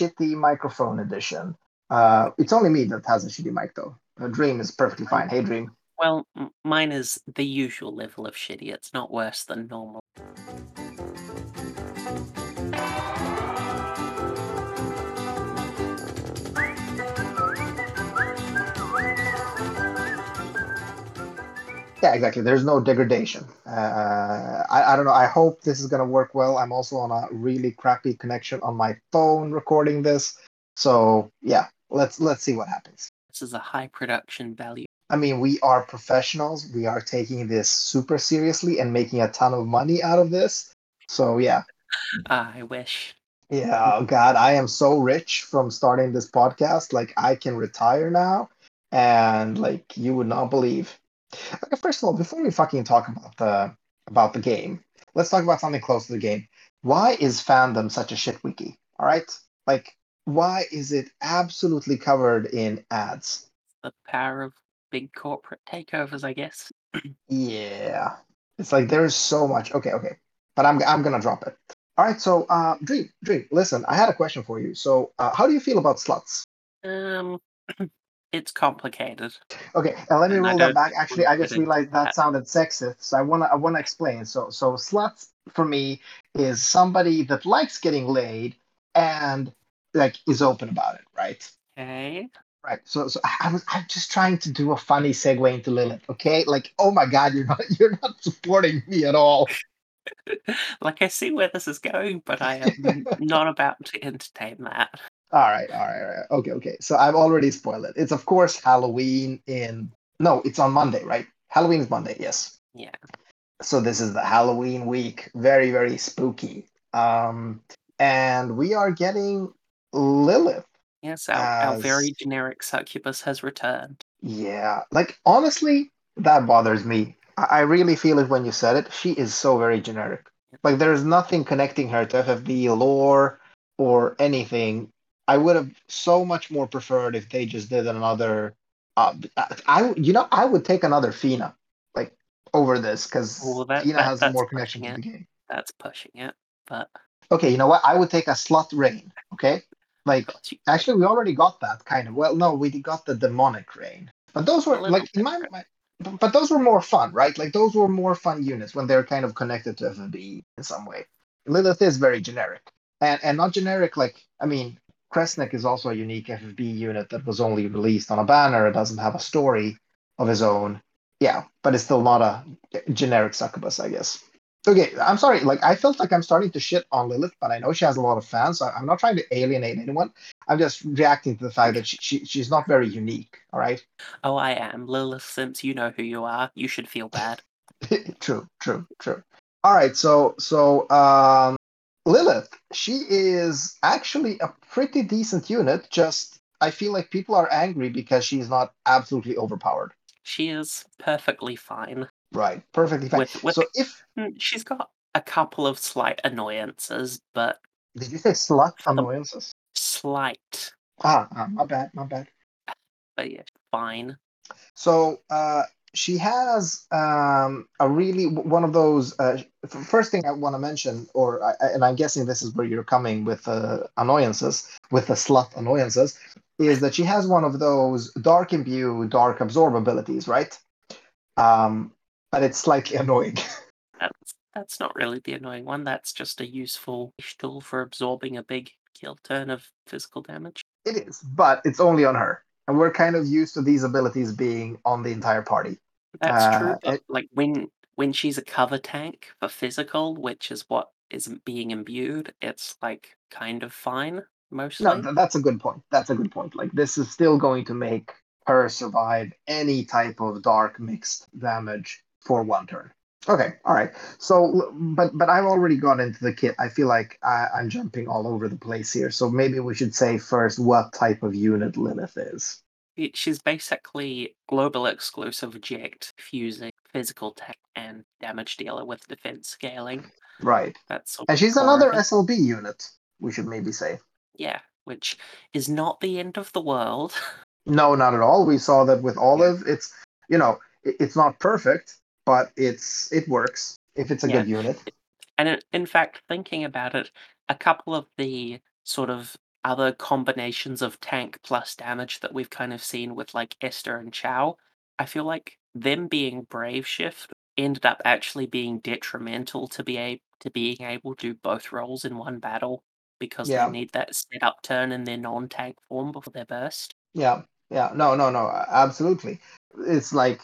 shitty 0.00 0.34
microphone 0.34 1.00
edition. 1.00 1.56
Uh, 1.90 2.30
it's 2.38 2.52
only 2.52 2.70
me 2.70 2.84
that 2.84 3.04
has 3.06 3.24
a 3.24 3.28
shitty 3.28 3.52
mic 3.52 3.74
though. 3.74 3.96
Uh, 4.20 4.28
Dream 4.28 4.60
is 4.60 4.70
perfectly 4.70 5.06
fine. 5.06 5.28
Hey, 5.28 5.42
Dream. 5.42 5.70
Well, 5.98 6.26
mine 6.64 6.92
is 6.92 7.20
the 7.34 7.44
usual 7.44 7.94
level 7.94 8.26
of 8.26 8.34
shitty. 8.34 8.72
It's 8.72 8.94
not 8.94 9.10
worse 9.10 9.44
than 9.44 9.66
normal. 9.66 10.00
Yeah, 22.02 22.14
exactly. 22.14 22.42
There's 22.42 22.64
no 22.64 22.80
degradation. 22.80 23.44
Uh, 23.66 24.62
I, 24.70 24.92
I 24.92 24.96
don't 24.96 25.04
know. 25.04 25.12
I 25.12 25.26
hope 25.26 25.62
this 25.62 25.80
is 25.80 25.86
gonna 25.86 26.06
work 26.06 26.34
well. 26.34 26.56
I'm 26.58 26.72
also 26.72 26.96
on 26.96 27.10
a 27.10 27.28
really 27.30 27.72
crappy 27.72 28.14
connection 28.14 28.60
on 28.62 28.76
my 28.76 28.96
phone 29.12 29.52
recording 29.52 30.02
this. 30.02 30.38
So 30.76 31.30
yeah, 31.42 31.66
let's 31.90 32.20
let's 32.20 32.42
see 32.42 32.56
what 32.56 32.68
happens. 32.68 33.10
This 33.32 33.42
is 33.42 33.52
a 33.54 33.58
high 33.58 33.88
production 33.88 34.54
value. 34.54 34.86
I 35.10 35.16
mean, 35.16 35.40
we 35.40 35.58
are 35.60 35.82
professionals. 35.82 36.70
We 36.74 36.86
are 36.86 37.00
taking 37.00 37.48
this 37.48 37.68
super 37.68 38.16
seriously 38.16 38.78
and 38.78 38.92
making 38.92 39.20
a 39.20 39.30
ton 39.30 39.52
of 39.52 39.66
money 39.66 40.02
out 40.02 40.18
of 40.20 40.30
this. 40.30 40.72
So 41.08 41.38
yeah, 41.38 41.62
Ah, 42.30 42.52
I 42.54 42.62
wish. 42.62 43.14
yeah. 43.50 43.92
Oh 43.96 44.04
God, 44.04 44.36
I 44.36 44.52
am 44.52 44.68
so 44.68 44.98
rich 44.98 45.42
from 45.42 45.70
starting 45.70 46.12
this 46.12 46.30
podcast. 46.30 46.92
Like 46.92 47.12
I 47.16 47.34
can 47.34 47.56
retire 47.56 48.10
now, 48.10 48.48
and 48.92 49.58
like 49.58 49.96
you 49.96 50.14
would 50.14 50.28
not 50.28 50.50
believe. 50.50 50.96
Okay, 51.32 51.76
first 51.76 52.02
of 52.02 52.06
all, 52.06 52.16
before 52.16 52.42
we 52.42 52.50
fucking 52.50 52.84
talk 52.84 53.08
about 53.08 53.36
the 53.36 53.74
about 54.06 54.32
the 54.32 54.40
game, 54.40 54.82
let's 55.14 55.30
talk 55.30 55.42
about 55.42 55.60
something 55.60 55.80
close 55.80 56.06
to 56.06 56.12
the 56.12 56.18
game. 56.18 56.48
Why 56.82 57.16
is 57.20 57.42
fandom 57.42 57.90
such 57.90 58.12
a 58.12 58.16
shit 58.16 58.42
wiki? 58.42 58.78
All 58.98 59.06
right, 59.06 59.30
like 59.66 59.96
why 60.24 60.64
is 60.70 60.92
it 60.92 61.10
absolutely 61.22 61.96
covered 61.96 62.46
in 62.46 62.84
ads? 62.90 63.48
The 63.82 63.92
power 64.06 64.42
of 64.42 64.52
big 64.90 65.12
corporate 65.14 65.60
takeovers, 65.70 66.24
I 66.24 66.32
guess. 66.32 66.72
Yeah, 67.28 68.16
it's 68.58 68.72
like 68.72 68.88
there's 68.88 69.14
so 69.14 69.46
much. 69.46 69.72
Okay, 69.72 69.92
okay, 69.92 70.16
but 70.56 70.66
I'm 70.66 70.82
I'm 70.82 71.02
gonna 71.02 71.20
drop 71.20 71.46
it. 71.46 71.56
All 71.96 72.04
right, 72.04 72.20
so 72.20 72.44
uh, 72.48 72.76
Dream, 72.82 73.08
Dream, 73.22 73.46
listen, 73.52 73.84
I 73.86 73.94
had 73.94 74.08
a 74.08 74.14
question 74.14 74.42
for 74.42 74.58
you. 74.58 74.74
So, 74.74 75.12
uh, 75.18 75.34
how 75.34 75.46
do 75.46 75.52
you 75.52 75.60
feel 75.60 75.78
about 75.78 75.98
sluts? 75.98 76.42
Um, 76.82 77.38
it's 78.32 78.52
complicated. 78.52 79.34
Okay, 79.74 79.94
and 80.08 80.20
let 80.20 80.30
me 80.30 80.36
And 80.36 80.44
roll 80.46 80.58
that 80.58 80.74
back. 80.74 80.92
Actually, 80.96 81.26
I 81.26 81.36
just 81.36 81.56
realized 81.56 81.92
that 81.92 82.04
that. 82.04 82.14
sounded 82.14 82.44
sexist, 82.44 82.96
so 83.02 83.16
I 83.18 83.22
wanna 83.22 83.46
I 83.46 83.56
wanna 83.56 83.78
explain. 83.78 84.24
So, 84.24 84.50
so 84.50 84.72
sluts 84.72 85.28
for 85.52 85.64
me 85.64 86.00
is 86.34 86.62
somebody 86.62 87.22
that 87.24 87.46
likes 87.46 87.78
getting 87.78 88.06
laid 88.06 88.56
and 88.94 89.52
like 89.94 90.16
is 90.26 90.42
open 90.42 90.68
about 90.68 90.96
it, 90.96 91.02
right? 91.16 91.50
Okay. 91.78 92.28
Right. 92.64 92.80
So, 92.84 93.08
so 93.08 93.20
I 93.24 93.48
I 93.48 93.52
was 93.52 93.64
I'm 93.68 93.84
just 93.88 94.12
trying 94.12 94.38
to 94.38 94.52
do 94.52 94.72
a 94.72 94.76
funny 94.76 95.10
segue 95.10 95.52
into 95.52 95.70
Lilith. 95.70 96.02
Okay, 96.10 96.44
like 96.46 96.72
oh 96.78 96.90
my 96.90 97.06
god, 97.06 97.32
you're 97.34 97.46
not 97.46 97.60
you're 97.80 97.98
not 98.02 98.22
supporting 98.22 98.82
me 98.86 99.04
at 99.04 99.14
all. 99.14 99.48
like 100.80 101.02
I 101.02 101.08
see 101.08 101.30
where 101.30 101.50
this 101.52 101.68
is 101.68 101.78
going, 101.78 102.22
but 102.24 102.42
I 102.42 102.56
am 102.56 103.08
not 103.18 103.48
about 103.48 103.84
to 103.86 104.04
entertain 104.04 104.56
that. 104.60 105.00
All 105.32 105.40
right, 105.40 105.70
all 105.70 105.78
right, 105.78 106.02
all 106.02 106.08
right. 106.08 106.30
Okay, 106.30 106.50
okay. 106.52 106.76
So 106.80 106.96
I've 106.96 107.14
already 107.14 107.50
spoiled 107.50 107.84
it. 107.84 107.94
It's 107.96 108.12
of 108.12 108.26
course 108.26 108.58
Halloween 108.58 109.40
in 109.46 109.92
no, 110.18 110.42
it's 110.44 110.58
on 110.58 110.72
Monday, 110.72 111.04
right? 111.04 111.26
Halloween 111.48 111.80
is 111.80 111.90
Monday, 111.90 112.16
yes. 112.18 112.58
Yeah. 112.74 112.90
So 113.62 113.80
this 113.80 114.00
is 114.00 114.12
the 114.12 114.24
Halloween 114.24 114.86
week. 114.86 115.30
Very, 115.34 115.70
very 115.70 115.98
spooky. 115.98 116.66
Um 116.92 117.60
and 117.98 118.56
we 118.56 118.74
are 118.74 118.90
getting 118.90 119.52
Lilith. 119.92 120.64
Yes, 121.02 121.28
our, 121.28 121.46
our 121.46 121.78
very 121.78 122.12
generic 122.12 122.62
succubus 122.62 123.22
has 123.22 123.42
returned. 123.42 124.04
Yeah. 124.22 124.82
Like 124.90 125.18
honestly, 125.24 125.90
that 126.16 126.46
bothers 126.46 126.84
me. 126.84 127.16
I, 127.36 127.46
I 127.50 127.60
really 127.60 127.96
feel 127.96 128.18
it 128.18 128.28
when 128.28 128.44
you 128.44 128.52
said 128.52 128.76
it. 128.76 128.92
She 128.92 129.12
is 129.12 129.32
so 129.32 129.58
very 129.58 129.80
generic. 129.80 130.26
Like 130.64 130.78
there's 130.78 131.04
nothing 131.04 131.44
connecting 131.44 131.88
her 131.90 132.04
to 132.04 132.22
FFB 132.22 132.76
lore 132.76 133.40
or 133.78 134.16
anything. 134.18 134.90
I 135.30 135.36
would 135.36 135.54
have 135.54 135.70
so 135.88 136.24
much 136.24 136.50
more 136.50 136.66
preferred 136.66 137.14
if 137.14 137.28
they 137.28 137.46
just 137.46 137.70
did 137.70 137.86
another. 137.86 138.54
Uh, 138.96 139.14
I, 139.66 139.94
you 139.96 140.12
know 140.12 140.26
I 140.32 140.44
would 140.44 140.64
take 140.64 140.82
another 140.82 141.12
Fina 141.12 141.54
like 141.94 142.12
over 142.52 142.80
this 142.80 143.06
because 143.06 143.40
Well, 143.44 143.64
that- 143.66 143.84
Fina 143.84 143.98
that- 143.98 144.18
has 144.20 144.32
more 144.32 144.48
connection 144.48 144.82
to 144.82 144.92
the 144.94 145.00
game. 145.00 145.26
That's 145.48 145.70
pushing 145.70 146.12
it, 146.14 146.34
but 146.66 146.88
Okay, 147.30 147.48
you 147.48 147.56
know 147.58 147.68
what? 147.68 147.82
I 147.84 147.96
would 147.96 148.10
take 148.10 148.26
a 148.26 148.32
slut 148.32 148.70
rain. 148.72 149.12
Okay, 149.34 149.62
like 150.04 150.26
of 150.28 150.34
course 150.34 150.50
you- 150.52 150.58
Actually, 150.66 150.98
we 150.98 151.04
already 151.04 151.34
got 151.34 151.60
that 151.60 151.84
kind 151.84 152.08
of. 152.08 152.14
Well, 152.14 152.34
no, 152.34 152.54
we 152.54 152.68
got 152.70 153.06
the 153.06 153.14
demonic 153.14 153.76
rain, 153.76 154.10
but 154.34 154.46
those 154.46 154.66
were 154.66 154.80
like 154.96 155.08
in 155.14 155.22
my, 155.22 155.38
my 155.52 155.64
but- 156.18 156.32
those 156.32 156.50
were 156.50 156.58
more 156.70 156.82
fun, 156.82 157.12
right? 157.12 157.38
Like 157.38 157.52
those 157.52 157.76
were 157.76 157.86
more 158.02 158.16
fun 158.16 158.42
units 158.42 158.74
when 158.74 158.88
they're 158.88 159.04
kind 159.04 159.24
of 159.24 159.36
connected 159.36 159.78
to 159.78 159.90
FFB 159.90 160.42
in 160.58 160.64
some 160.64 160.84
way. 160.86 161.06
Lilith 161.46 161.82
is 161.82 161.98
very 161.98 162.20
generic, 162.20 162.62
and 163.00 163.20
and 163.22 163.36
not 163.36 163.52
generic 163.52 163.96
like 163.96 164.16
I 164.42 164.46
mean, 164.46 164.78
Kresnik 165.12 165.54
is 165.54 165.64
also 165.64 165.90
a 165.90 165.94
unique 165.94 166.28
FFB 166.28 166.60
unit 166.60 167.10
that 167.10 167.26
was 167.26 167.40
only 167.40 167.66
released 167.66 168.10
on 168.10 168.18
a 168.18 168.24
banner. 168.24 168.66
It 168.66 168.72
doesn't 168.72 168.98
have 168.98 169.14
a 169.14 169.20
story 169.20 169.76
of 170.18 170.28
his 170.28 170.42
own. 170.42 170.80
Yeah, 171.18 171.44
but 171.62 171.74
it's 171.74 171.84
still 171.84 172.02
not 172.02 172.22
a 172.22 172.44
generic 172.92 173.34
succubus, 173.34 173.80
I 173.80 173.88
guess. 173.90 174.24
Okay, 174.68 174.92
I'm 175.00 175.16
sorry. 175.16 175.40
Like 175.40 175.62
I 175.62 175.74
felt 175.74 175.98
like 175.98 176.12
I'm 176.12 176.22
starting 176.22 176.50
to 176.50 176.60
shit 176.60 176.84
on 176.92 177.08
Lilith, 177.08 177.34
but 177.40 177.50
I 177.50 177.58
know 177.58 177.72
she 177.72 177.86
has 177.86 177.96
a 177.96 178.00
lot 178.00 178.18
of 178.18 178.24
fans. 178.26 178.58
So 178.58 178.66
I'm 178.68 178.86
not 178.86 178.98
trying 178.98 179.16
to 179.16 179.24
alienate 179.36 179.78
anyone. 179.78 180.12
I'm 180.48 180.58
just 180.58 180.84
reacting 180.84 181.36
to 181.38 181.44
the 181.44 181.50
fact 181.50 181.74
that 181.74 181.86
she, 181.86 181.96
she 182.00 182.24
she's 182.24 182.50
not 182.50 182.66
very 182.68 182.88
unique. 182.88 183.38
All 183.52 183.60
right. 183.60 183.84
Oh, 184.22 184.36
I 184.36 184.50
am. 184.50 184.86
Lilith 184.86 185.22
Sims, 185.22 185.64
you 185.64 185.72
know 185.72 185.92
who 185.96 186.02
you 186.02 186.24
are. 186.24 186.50
You 186.54 186.68
should 186.68 186.88
feel 186.88 187.08
bad. 187.08 187.42
true, 188.20 188.46
true, 188.60 188.86
true. 188.98 189.22
All 189.64 189.74
right. 189.74 189.96
So 189.96 190.34
so 190.38 190.88
um, 190.90 191.56
Lilith, 192.10 192.48
she 192.72 193.02
is 193.08 193.78
actually 193.84 194.38
a 194.40 194.48
pretty 194.68 195.02
decent 195.02 195.48
unit. 195.48 195.88
Just 195.90 196.40
I 196.60 196.70
feel 196.70 196.92
like 196.92 197.10
people 197.10 197.36
are 197.36 197.50
angry 197.52 197.88
because 197.88 198.24
she's 198.24 198.48
not 198.50 198.74
absolutely 198.84 199.36
overpowered. 199.36 199.92
She 200.24 200.48
is 200.48 200.84
perfectly 200.98 201.54
fine. 201.56 202.08
Right. 202.32 202.62
Perfectly 202.72 203.08
fine. 203.08 203.18
With- 203.18 203.42
with- 203.44 203.54
so 203.54 203.64
if 203.74 204.04
Mm, 204.18 204.34
She's 204.38 204.64
got 204.64 204.90
a 205.14 205.20
couple 205.20 205.68
of 205.68 205.78
slight 205.78 206.20
annoyances, 206.24 207.20
but 207.32 207.60
did 207.96 208.10
you 208.10 208.18
say 208.18 208.30
slut 208.32 208.72
annoyances? 208.86 209.52
slight. 209.74 210.72
Ah, 211.04 211.28
ah, 211.34 211.46
my 211.46 211.64
bad, 211.64 211.90
my 211.94 212.04
bad. 212.04 212.28
But 213.16 213.30
yeah, 213.30 213.42
fine. 213.70 214.18
So 214.74 215.22
uh, 215.30 215.62
she 215.94 216.16
has 216.18 216.86
um, 216.92 217.66
a 217.80 217.88
really 217.88 218.26
one 218.26 218.64
of 218.64 218.72
those. 218.72 219.18
Uh, 219.18 219.42
first 219.66 220.10
thing 220.10 220.24
I 220.24 220.32
want 220.32 220.54
to 220.54 220.58
mention, 220.58 221.08
or 221.14 221.42
I, 221.42 221.54
and 221.60 221.84
I'm 221.84 221.96
guessing 221.96 222.26
this 222.26 222.42
is 222.42 222.54
where 222.54 222.66
you're 222.66 222.84
coming 222.84 223.24
with 223.24 223.48
uh, 223.48 223.84
annoyances, 223.96 224.68
with 224.90 225.08
the 225.08 225.14
slut 225.14 225.56
annoyances, 225.56 226.18
is 226.58 226.80
that 226.80 226.94
she 226.94 227.02
has 227.02 227.26
one 227.26 227.44
of 227.44 227.58
those 227.58 228.12
dark 228.14 228.52
imbue, 228.52 229.06
dark 229.08 229.40
absorb 229.40 229.74
abilities, 229.74 230.28
right? 230.28 230.56
Um, 231.36 231.92
but 232.30 232.42
it's 232.42 232.58
slightly 232.58 232.96
annoying. 232.96 233.36
That's 234.00 234.34
that's 234.54 234.80
not 234.80 234.96
really 234.96 235.20
the 235.20 235.34
annoying 235.34 235.64
one. 235.64 235.84
That's 235.84 236.12
just 236.12 236.40
a 236.40 236.46
useful 236.46 237.14
tool 237.38 237.60
for 237.60 237.82
absorbing 237.82 238.36
a 238.36 238.42
big 238.42 238.70
kill 238.94 239.16
turn 239.22 239.50
of 239.50 239.68
physical 239.86 240.22
damage. 240.22 240.64
it 240.84 241.08
is, 241.08 241.20
but 241.20 241.60
it's 241.64 241.80
only 241.80 242.04
on 242.04 242.14
her, 242.14 242.42
and 242.70 242.78
we're 242.78 242.92
kind 242.92 243.16
of 243.16 243.26
used 243.26 243.54
to 243.54 243.62
these 243.62 243.82
abilities 243.82 244.32
being 244.32 244.78
on 244.84 245.02
the 245.02 245.10
entire 245.10 245.42
party. 245.42 245.76
That's 246.20 246.44
Uh, 246.44 246.58
true. 246.58 246.76
But 246.82 246.94
it- 246.94 247.04
like 247.08 247.28
when 247.32 247.68
when 247.96 248.12
she's 248.14 248.38
a 248.38 248.44
cover 248.44 248.78
tank 248.78 249.26
for 249.40 249.48
physical, 249.48 250.14
which 250.16 250.50
is 250.50 250.64
what 250.68 250.88
isn't 251.10 251.44
being 251.44 251.70
imbued, 251.72 252.32
it's 252.40 252.76
like 252.80 253.14
kind 253.30 253.62
of 253.62 253.72
fine 253.74 254.22
mostly. 254.50 254.84
No, 255.02 255.12
that's 255.12 255.34
a 255.34 255.40
good 255.40 255.60
point. 255.60 255.82
That's 255.90 256.08
a 256.08 256.14
good 256.14 256.30
point. 256.30 256.54
Like 256.54 256.72
this 256.72 256.96
is 256.96 257.10
still 257.10 257.36
going 257.36 257.64
to 257.66 257.74
make 257.74 258.12
her 258.46 258.68
survive 258.68 259.32
any 259.46 259.84
type 259.84 260.20
of 260.20 260.40
dark 260.42 260.80
mixed 260.80 261.26
damage 261.38 262.02
for 262.24 262.42
one 262.42 262.66
turn. 262.66 262.90
Okay, 263.28 263.52
all 263.64 263.74
right. 263.74 263.90
So, 264.18 264.72
but 264.72 265.10
but 265.14 265.28
I've 265.28 265.44
already 265.44 265.76
got 265.76 266.00
into 266.00 266.22
the 266.24 266.32
kit. 266.32 266.54
I 266.58 266.68
feel 266.68 266.88
like 266.88 267.18
I, 267.22 267.46
I'm 267.54 267.68
jumping 267.68 268.08
all 268.08 268.26
over 268.26 268.48
the 268.48 268.56
place 268.56 268.92
here. 268.92 269.10
So 269.10 269.28
maybe 269.30 269.60
we 269.60 269.74
should 269.74 269.94
say 269.94 270.16
first 270.18 270.58
what 270.58 270.92
type 270.94 271.22
of 271.22 271.34
unit 271.34 271.76
Lilith 271.76 272.16
is. 272.16 272.62
She's 273.14 273.38
basically 273.40 274.36
global 274.48 274.86
exclusive 274.86 275.54
eject, 275.54 276.12
fusing 276.18 276.72
physical 276.92 277.32
tech 277.32 277.56
and 277.76 278.04
damage 278.20 278.56
dealer 278.56 278.84
with 278.84 279.06
defense 279.06 279.48
scaling. 279.48 280.10
Right, 280.42 280.76
That's 280.88 281.18
and 281.28 281.38
she's 281.38 281.56
another. 281.56 281.92
SLB 281.92 282.36
unit. 282.38 282.88
We 283.20 283.32
should 283.32 283.46
maybe 283.46 283.72
say. 283.72 283.98
yeah, 284.34 284.60
which 284.84 285.18
is 285.52 285.68
not 285.68 286.00
the 286.00 286.18
end 286.18 286.38
of 286.38 286.52
the 286.52 286.60
world. 286.62 287.12
No, 287.66 287.94
not 287.94 288.14
at 288.14 288.20
all. 288.20 288.46
We 288.46 288.56
saw 288.56 288.84
that 288.86 289.02
with 289.02 289.18
Olive. 289.18 289.62
It's 289.66 289.92
you 290.30 290.38
know 290.38 290.58
it's 290.82 291.14
not 291.14 291.38
perfect, 291.38 291.98
but 292.30 292.52
it's 292.56 293.12
it 293.12 293.28
works 293.28 293.76
if 293.96 294.12
it's 294.12 294.22
a 294.22 294.28
Yeah. 294.28 294.38
good 294.38 294.48
unit. 294.48 294.92
And 295.36 295.60
in, 295.72 295.84
fact, 295.84 296.22
thinking 296.28 296.62
about 296.62 296.94
it, 296.94 297.10
a 297.48 297.56
couple 297.56 297.92
of 297.92 298.06
the 298.16 298.60
sort 298.84 299.10
of 299.10 299.36
other 299.64 299.90
combinations 299.90 300.80
of 300.80 301.00
tank 301.00 301.40
plus 301.42 301.74
damage 301.74 302.20
that 302.20 302.32
we've 302.32 302.48
kind 302.48 302.72
of 302.72 302.84
seen 302.84 303.16
with 303.16 303.34
like 303.34 303.56
Esther 303.60 303.96
and 303.96 304.12
Chow, 304.12 304.56
I 304.96 305.06
feel 305.06 305.24
like 305.24 305.58
them 305.74 306.06
being 306.06 306.42
Brave 306.42 306.86
Shift 306.86 307.32
ended 307.56 307.84
up 307.84 308.00
actually 308.04 308.46
being 308.46 308.78
detrimental 308.78 309.66
to 309.68 309.82
be 309.82 309.98
a 309.98 310.20
to 310.38 310.50
being 310.50 310.82
able 310.82 311.16
to 311.16 311.32
do 311.32 311.38
both 311.42 311.72
roles 311.72 312.04
in 312.04 312.16
one 312.16 312.38
battle 312.38 312.84
because 313.18 313.48
they 313.48 313.70
need 313.70 313.90
that 313.92 314.14
setup 314.14 314.62
turn 314.62 314.92
in 314.92 315.02
their 315.02 315.18
non-tank 315.18 315.76
form 315.88 316.12
before 316.12 316.32
their 316.32 316.46
burst. 316.46 316.94
yeah, 317.12 317.42
yeah. 317.70 317.90
No, 317.92 318.14
no, 318.14 318.30
no. 318.30 318.46
Absolutely. 318.70 319.40
It's 319.86 320.12
like, 320.12 320.40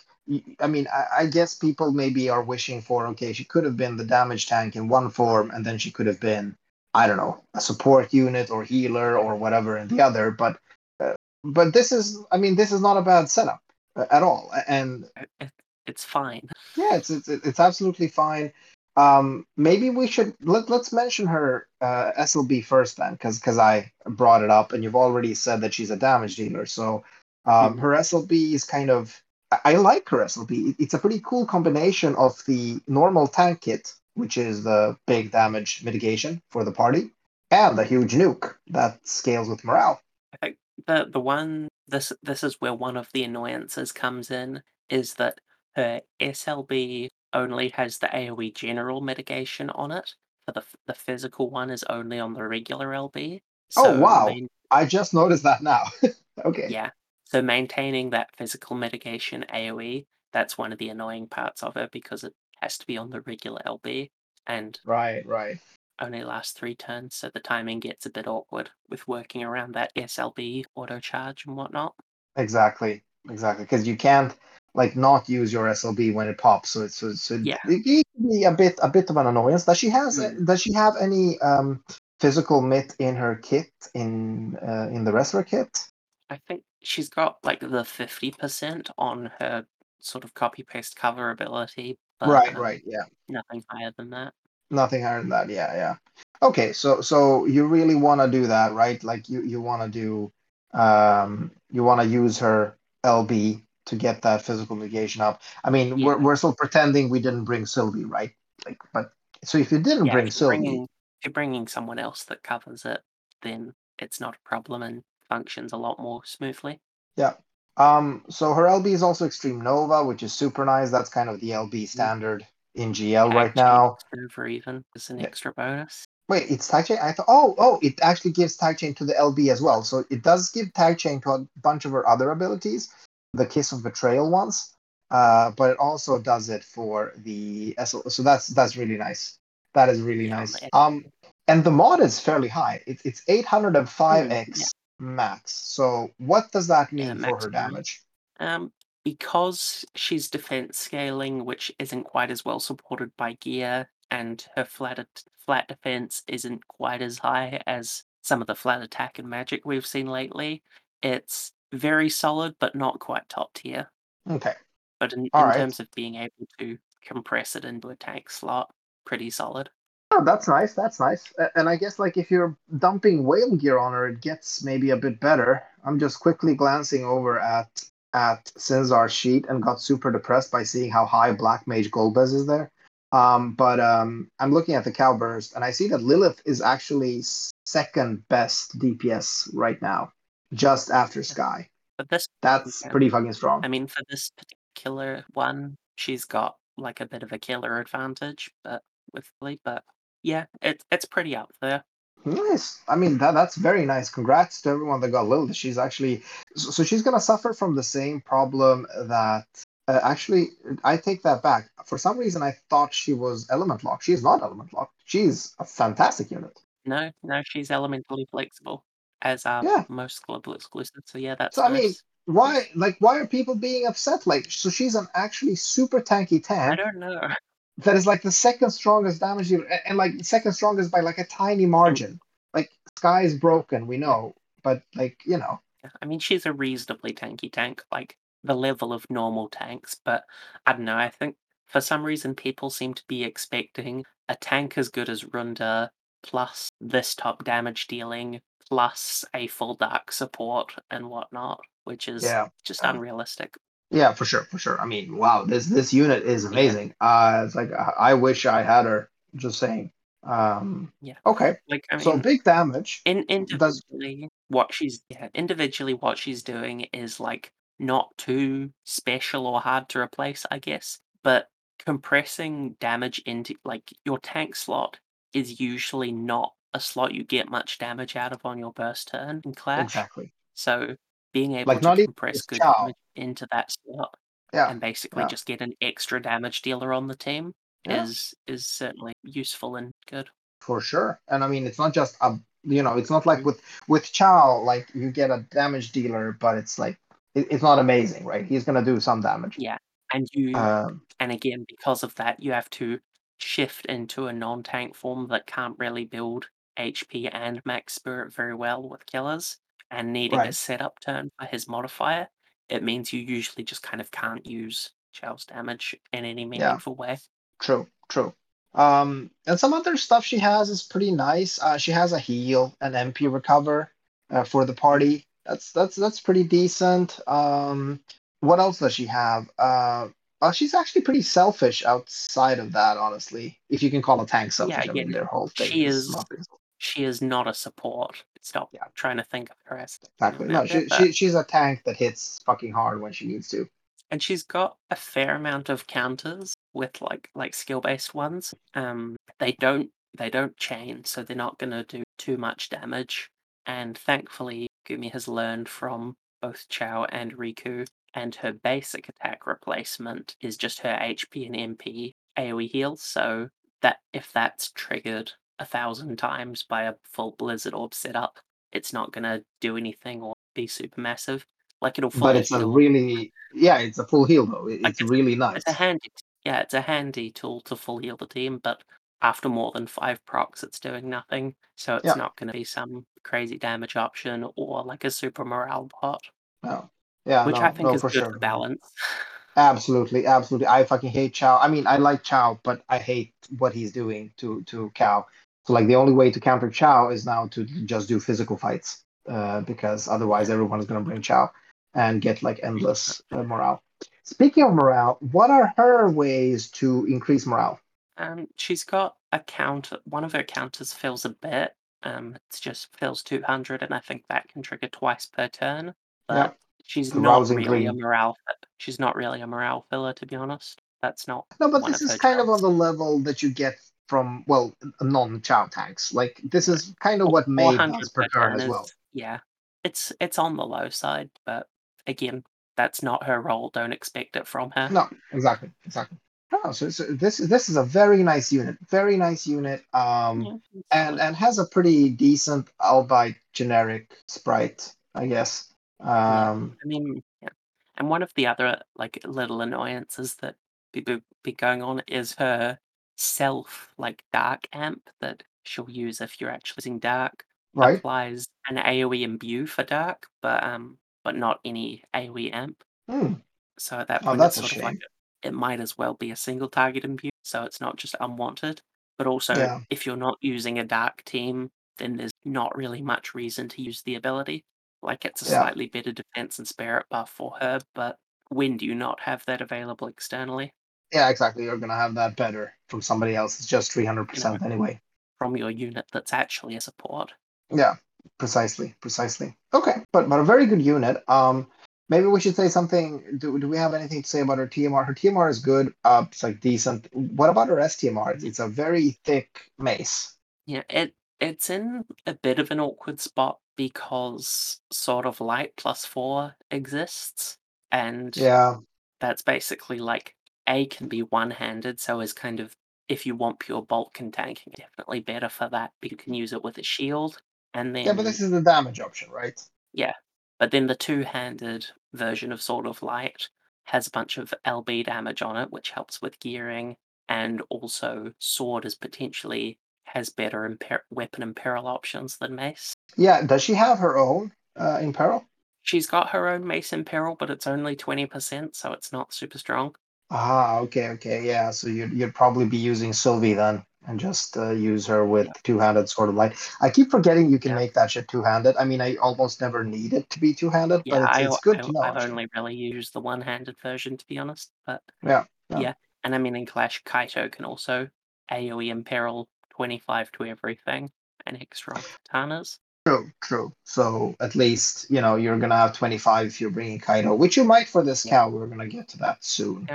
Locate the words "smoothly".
116.25-116.81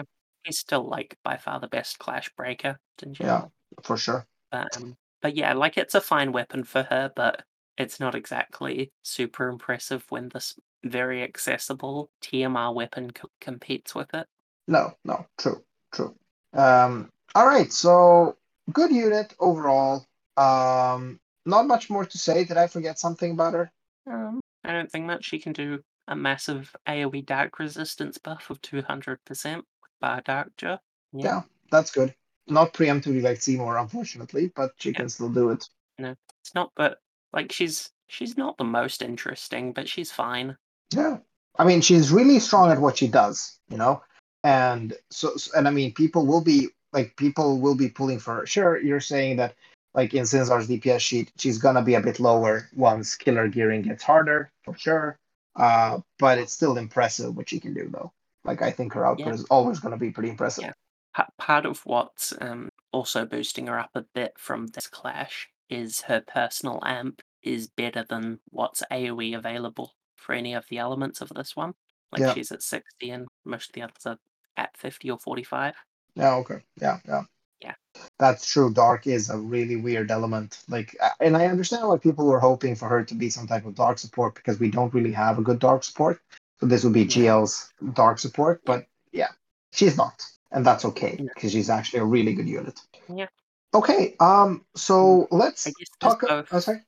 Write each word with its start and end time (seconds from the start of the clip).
He's 0.43 0.59
still 0.59 0.87
like 0.87 1.17
by 1.23 1.37
far 1.37 1.59
the 1.59 1.67
best 1.67 1.99
Clash 1.99 2.29
breaker 2.35 2.79
in 3.01 3.15
Yeah. 3.19 3.45
for 3.83 3.97
sure. 3.97 4.25
But 4.51 4.75
um, 4.77 4.97
but 5.21 5.35
yeah, 5.35 5.53
like 5.53 5.77
it's 5.77 5.95
a 5.95 6.01
fine 6.01 6.31
weapon 6.31 6.63
for 6.63 6.83
her, 6.83 7.11
but 7.15 7.43
it's 7.77 7.99
not 7.99 8.15
exactly 8.15 8.91
super 9.03 9.47
impressive 9.47 10.03
when 10.09 10.29
this 10.29 10.55
very 10.83 11.23
accessible 11.23 12.09
TMR 12.21 12.73
weapon 12.73 13.11
co- 13.11 13.29
competes 13.39 13.93
with 13.95 14.13
it. 14.13 14.27
No, 14.67 14.93
no, 15.05 15.25
true, 15.37 15.63
true. 15.93 16.15
Um, 16.53 17.09
all 17.35 17.45
right, 17.45 17.71
so 17.71 18.37
good 18.73 18.91
unit 18.91 19.33
overall. 19.39 20.05
Um, 20.37 21.19
not 21.45 21.67
much 21.67 21.89
more 21.89 22.05
to 22.05 22.17
say. 22.17 22.43
Did 22.43 22.57
I 22.57 22.67
forget 22.67 22.99
something 22.99 23.31
about 23.31 23.53
her? 23.53 23.71
Um, 24.07 24.39
I 24.63 24.73
don't 24.73 24.91
think 24.91 25.05
much. 25.05 25.25
She 25.25 25.39
can 25.39 25.53
do 25.53 25.79
a 26.07 26.15
massive 26.15 26.75
AoE 26.87 27.25
dark 27.25 27.59
resistance 27.59 28.17
buff 28.17 28.49
of 28.49 28.61
200% 28.61 29.61
Bar 30.01 30.21
Darkja. 30.23 30.79
Yeah. 31.13 31.23
yeah, 31.23 31.41
that's 31.71 31.91
good. 31.91 32.13
Not 32.47 32.73
preemptively 32.73 33.21
like 33.21 33.41
Seymour, 33.41 33.77
unfortunately, 33.77 34.51
but 34.55 34.71
she 34.77 34.89
yeah. 34.89 34.97
can 34.97 35.09
still 35.09 35.29
do 35.29 35.51
it. 35.51 35.67
No, 35.97 36.15
it's 36.41 36.55
not, 36.55 36.71
but 36.75 36.99
like 37.31 37.51
she's 37.51 37.91
she's 38.07 38.37
not 38.37 38.57
the 38.57 38.63
most 38.63 39.01
interesting, 39.01 39.71
but 39.71 39.87
she's 39.87 40.11
fine. 40.11 40.57
Yeah. 40.93 41.17
I 41.57 41.65
mean, 41.65 41.81
she's 41.81 42.11
really 42.11 42.39
strong 42.39 42.71
at 42.71 42.79
what 42.79 42.97
she 42.97 43.07
does, 43.07 43.59
you 43.69 43.77
know? 43.77 44.03
And 44.43 44.93
so, 45.09 45.33
and 45.55 45.67
I 45.67 45.71
mean, 45.71 45.93
people 45.93 46.25
will 46.25 46.41
be 46.41 46.69
like, 46.93 47.15
people 47.15 47.59
will 47.59 47.75
be 47.75 47.89
pulling 47.89 48.19
for 48.19 48.35
her. 48.35 48.45
Sure, 48.45 48.79
you're 48.81 48.99
saying 48.99 49.37
that, 49.37 49.55
like 49.93 50.13
in 50.13 50.23
Sinzar's 50.23 50.67
DPS 50.67 51.01
sheet, 51.01 51.31
she's 51.37 51.57
gonna 51.57 51.81
be 51.81 51.95
a 51.95 52.01
bit 52.01 52.19
lower 52.19 52.69
once 52.75 53.15
killer 53.15 53.47
gearing 53.47 53.81
gets 53.81 54.03
harder, 54.03 54.51
for 54.63 54.75
sure. 54.77 55.17
Uh, 55.55 55.99
but 56.17 56.37
it's 56.37 56.53
still 56.53 56.77
impressive 56.77 57.35
what 57.35 57.49
she 57.49 57.59
can 57.59 57.73
do, 57.73 57.89
though. 57.89 58.11
Like, 58.43 58.61
I 58.61 58.71
think 58.71 58.93
her 58.93 59.05
output 59.05 59.27
yeah. 59.27 59.33
is 59.33 59.43
always 59.45 59.79
gonna 59.79 59.97
be 59.97 60.11
pretty 60.11 60.29
impressive. 60.29 60.65
Yeah. 60.65 61.25
Part 61.37 61.65
of 61.65 61.81
what's 61.85 62.33
um, 62.39 62.69
also 62.93 63.25
boosting 63.25 63.67
her 63.67 63.79
up 63.79 63.91
a 63.95 64.05
bit 64.15 64.33
from 64.37 64.67
this 64.67 64.87
clash 64.87 65.49
is 65.69 66.01
her 66.01 66.21
personal 66.21 66.79
amp 66.85 67.21
is 67.43 67.67
better 67.67 68.05
than 68.07 68.39
what's 68.49 68.83
AoE 68.91 69.37
available 69.37 69.93
for 70.15 70.33
any 70.33 70.53
of 70.53 70.65
the 70.69 70.77
elements 70.77 71.21
of 71.21 71.29
this 71.29 71.55
one. 71.55 71.73
Like 72.11 72.21
yeah. 72.21 72.33
she's 72.33 72.51
at 72.51 72.61
60 72.61 73.09
and 73.09 73.27
most 73.45 73.69
of 73.69 73.73
the 73.73 73.81
others 73.81 74.05
are 74.05 74.17
at 74.57 74.77
50 74.77 75.09
or 75.09 75.19
45. 75.19 75.73
Yeah, 76.15 76.35
okay. 76.35 76.59
Yeah, 76.79 76.99
yeah. 77.07 77.23
Yeah. 77.61 77.75
That's 78.17 78.45
true. 78.45 78.73
Dark 78.73 79.05
is 79.05 79.29
a 79.29 79.37
really 79.37 79.75
weird 79.75 80.09
element. 80.09 80.63
Like, 80.67 80.95
and 81.19 81.37
I 81.37 81.45
understand 81.45 81.87
why 81.87 81.97
people 81.97 82.25
were 82.25 82.39
hoping 82.39 82.75
for 82.75 82.87
her 82.89 83.03
to 83.03 83.13
be 83.13 83.29
some 83.29 83.47
type 83.47 83.65
of 83.65 83.75
dark 83.75 83.99
support 83.99 84.35
because 84.35 84.59
we 84.59 84.71
don't 84.71 84.93
really 84.93 85.11
have 85.11 85.37
a 85.37 85.43
good 85.43 85.59
dark 85.59 85.83
support. 85.83 86.19
So 86.61 86.67
this 86.67 86.83
would 86.83 86.93
be. 86.93 87.05
GL's 87.05 87.73
dark 87.93 88.19
support, 88.19 88.61
but 88.65 88.85
yeah, 89.11 89.29
she's 89.71 89.97
not, 89.97 90.23
and 90.51 90.63
that's 90.63 90.85
okay 90.85 91.17
because 91.19 91.51
she's 91.51 91.71
actually 91.71 91.99
a 91.99 92.05
really 92.05 92.33
good 92.33 92.47
unit. 92.47 92.79
Yeah. 93.13 93.27
Okay. 93.73 94.15
Um. 94.19 94.63
So 94.75 95.27
let's 95.31 95.67
talk. 95.99 96.21
Both, 96.21 96.47
oh, 96.51 96.59
sorry. 96.59 96.81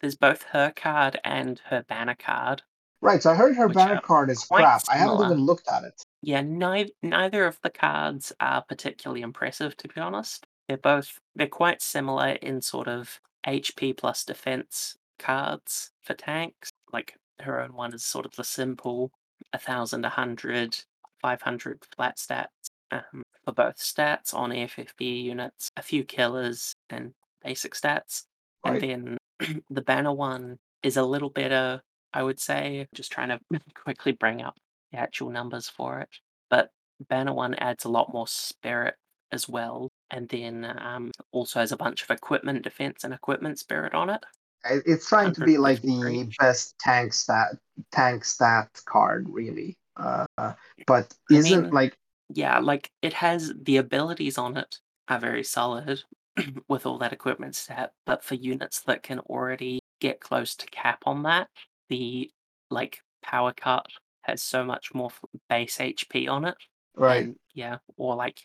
There's 0.00 0.16
both 0.16 0.42
her 0.52 0.72
card 0.76 1.18
and 1.24 1.58
her 1.64 1.84
banner 1.88 2.16
card. 2.16 2.62
Right. 3.00 3.22
So 3.22 3.30
I 3.30 3.34
heard 3.34 3.56
her 3.56 3.68
banner 3.68 4.00
card 4.00 4.28
is 4.28 4.44
crap. 4.44 4.82
Similar. 4.82 4.94
I 4.94 5.10
haven't 5.10 5.24
even 5.24 5.46
looked 5.46 5.68
at 5.68 5.84
it. 5.84 6.04
Yeah. 6.20 6.42
Neither 6.42 6.90
neither 7.02 7.46
of 7.46 7.58
the 7.62 7.70
cards 7.70 8.30
are 8.40 8.62
particularly 8.62 9.22
impressive, 9.22 9.74
to 9.78 9.88
be 9.88 10.00
honest. 10.02 10.44
They're 10.68 10.76
both 10.76 11.18
they're 11.34 11.46
quite 11.46 11.80
similar 11.80 12.32
in 12.32 12.60
sort 12.60 12.88
of 12.88 13.20
HP 13.46 13.96
plus 13.96 14.22
defense 14.22 14.98
cards 15.18 15.92
for 16.02 16.12
tanks. 16.12 16.70
Like 16.92 17.16
her 17.40 17.60
own 17.60 17.74
one 17.74 17.94
is 17.94 18.04
sort 18.04 18.26
of 18.26 18.32
the 18.32 18.44
simple 18.44 19.10
1000, 19.52 20.02
100, 20.02 20.78
500 21.20 21.84
flat 21.96 22.16
stats. 22.16 22.46
Um, 22.90 23.22
for 23.44 23.52
both 23.52 23.76
stats 23.76 24.34
on 24.34 24.50
FFB 24.50 25.24
units, 25.24 25.70
a 25.76 25.82
few 25.82 26.04
killers, 26.04 26.74
and 26.90 27.12
basic 27.42 27.74
stats. 27.74 28.24
Right. 28.64 28.82
And 28.82 29.18
then 29.40 29.62
the 29.70 29.82
banner 29.82 30.12
one 30.12 30.58
is 30.82 30.96
a 30.96 31.02
little 31.02 31.30
better, 31.30 31.80
I 32.12 32.22
would 32.22 32.40
say. 32.40 32.86
Just 32.94 33.12
trying 33.12 33.30
to 33.30 33.40
quickly 33.74 34.12
bring 34.12 34.42
up 34.42 34.54
the 34.92 34.98
actual 34.98 35.30
numbers 35.30 35.68
for 35.68 36.00
it. 36.00 36.08
But 36.50 36.70
banner 37.08 37.32
one 37.32 37.54
adds 37.54 37.84
a 37.84 37.88
lot 37.88 38.12
more 38.12 38.28
spirit 38.28 38.94
as 39.32 39.48
well, 39.48 39.88
and 40.10 40.28
then 40.28 40.64
um, 40.78 41.10
also 41.32 41.60
has 41.60 41.72
a 41.72 41.76
bunch 41.76 42.02
of 42.02 42.10
equipment 42.10 42.62
defense 42.62 43.02
and 43.02 43.14
equipment 43.14 43.58
spirit 43.58 43.94
on 43.94 44.10
it. 44.10 44.22
It's 44.64 45.08
trying 45.08 45.34
to 45.34 45.44
be 45.44 45.58
like 45.58 45.82
the 45.82 46.32
best 46.38 46.78
tank 46.78 47.12
stat 47.12 47.56
tank 47.90 48.24
stat 48.24 48.68
card, 48.84 49.26
really. 49.28 49.76
Uh, 49.96 50.26
but 50.86 51.12
isn't 51.30 51.52
I 51.52 51.62
mean, 51.62 51.70
like 51.70 51.96
yeah, 52.30 52.58
like 52.58 52.90
it 53.02 53.12
has 53.14 53.52
the 53.62 53.76
abilities 53.78 54.38
on 54.38 54.56
it 54.56 54.76
are 55.08 55.18
very 55.18 55.44
solid 55.44 56.02
with 56.68 56.86
all 56.86 56.98
that 56.98 57.12
equipment 57.12 57.54
set, 57.54 57.92
but 58.06 58.24
for 58.24 58.34
units 58.34 58.80
that 58.82 59.02
can 59.02 59.18
already 59.20 59.80
get 60.00 60.20
close 60.20 60.54
to 60.56 60.66
cap 60.66 61.02
on 61.06 61.24
that, 61.24 61.48
the 61.88 62.30
like 62.70 63.00
power 63.22 63.52
cut 63.54 63.86
has 64.22 64.42
so 64.42 64.64
much 64.64 64.94
more 64.94 65.10
base 65.48 65.78
HP 65.78 66.28
on 66.28 66.44
it. 66.44 66.54
Right. 66.96 67.24
And, 67.24 67.36
yeah, 67.54 67.78
or 67.96 68.14
like 68.16 68.40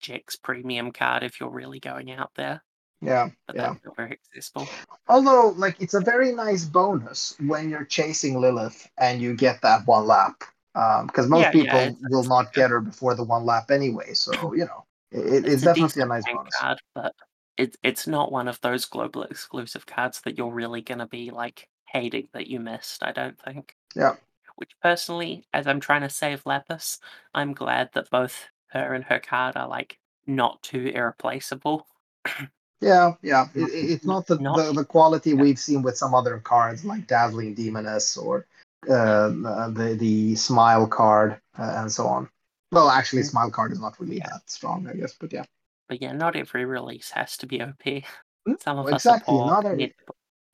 Jack's 0.00 0.36
premium 0.36 0.92
card 0.92 1.22
if 1.22 1.40
you're 1.40 1.50
really 1.50 1.80
going 1.80 2.10
out 2.10 2.30
there. 2.36 2.62
Yeah, 3.02 3.30
but 3.46 3.56
yeah. 3.56 3.74
very 3.96 4.12
accessible. 4.12 4.68
Although, 5.08 5.54
like, 5.56 5.76
it's 5.80 5.94
a 5.94 6.00
very 6.00 6.32
nice 6.32 6.64
bonus 6.64 7.34
when 7.40 7.68
you're 7.68 7.84
chasing 7.84 8.40
Lilith 8.40 8.88
and 8.96 9.20
you 9.20 9.34
get 9.34 9.60
that 9.62 9.86
one 9.86 10.06
lap 10.06 10.44
because 10.72 11.24
um, 11.24 11.30
most 11.30 11.42
yeah, 11.42 11.50
people 11.50 11.78
yeah, 11.78 11.92
will 12.08 12.24
not 12.24 12.52
get 12.54 12.70
her 12.70 12.80
before 12.80 13.14
the 13.14 13.24
one 13.24 13.44
lap 13.44 13.70
anyway. 13.70 14.14
So 14.14 14.54
you 14.54 14.64
know, 14.64 14.84
it, 15.10 15.44
it's, 15.44 15.54
it's, 15.54 15.62
definitely 15.62 16.02
a, 16.02 16.06
a 16.06 16.08
nice 16.08 16.24
bonus. 16.24 16.56
Card, 16.58 16.80
but 16.94 17.14
it's 17.58 17.76
it's 17.82 18.06
not 18.06 18.32
one 18.32 18.48
of 18.48 18.60
those 18.60 18.84
global 18.86 19.22
exclusive 19.24 19.84
cards 19.84 20.22
that 20.22 20.38
you're 20.38 20.52
really 20.52 20.80
gonna 20.80 21.06
be 21.06 21.30
like 21.30 21.68
hating 21.86 22.28
that 22.32 22.46
you 22.46 22.60
missed. 22.60 23.02
I 23.02 23.12
don't 23.12 23.38
think. 23.38 23.76
Yeah. 23.94 24.14
Which 24.56 24.72
personally, 24.82 25.44
as 25.52 25.66
I'm 25.66 25.80
trying 25.80 26.02
to 26.02 26.08
save 26.08 26.46
Lapis, 26.46 27.00
I'm 27.34 27.52
glad 27.52 27.90
that 27.94 28.10
both 28.10 28.48
her 28.68 28.94
and 28.94 29.04
her 29.04 29.18
card 29.18 29.56
are 29.56 29.68
like 29.68 29.98
not 30.26 30.62
too 30.62 30.86
irreplaceable. 30.94 31.86
Yeah, 32.82 33.14
yeah. 33.22 33.46
It, 33.54 33.70
it's 33.72 34.04
not 34.04 34.26
the, 34.26 34.38
not, 34.38 34.56
the, 34.56 34.72
the 34.72 34.84
quality 34.84 35.30
yeah. 35.30 35.36
we've 35.36 35.58
seen 35.58 35.82
with 35.82 35.96
some 35.96 36.14
other 36.14 36.38
cards 36.38 36.84
like 36.84 37.06
Dazzling 37.06 37.54
Demoness 37.54 38.16
or 38.16 38.46
uh, 38.88 39.28
the 39.28 39.96
the 39.98 40.34
smile 40.34 40.88
card 40.88 41.40
uh, 41.56 41.74
and 41.76 41.92
so 41.92 42.06
on. 42.06 42.28
Well, 42.72 42.90
actually, 42.90 43.22
mm. 43.22 43.30
smile 43.30 43.50
card 43.50 43.70
is 43.70 43.80
not 43.80 43.98
really 44.00 44.16
yeah. 44.16 44.28
that 44.32 44.50
strong, 44.50 44.88
I 44.88 44.94
guess, 44.94 45.14
but 45.18 45.32
yeah. 45.32 45.44
But 45.88 46.02
yeah, 46.02 46.12
not 46.12 46.34
every 46.34 46.64
release 46.64 47.10
has 47.10 47.36
to 47.38 47.46
be 47.46 47.62
OP. 47.62 48.04
Hmm? 48.46 48.54
Some 48.60 48.78
of 48.78 48.88
exactly, 48.88 49.38
us 49.38 49.46
not 49.46 49.64
every... 49.64 49.94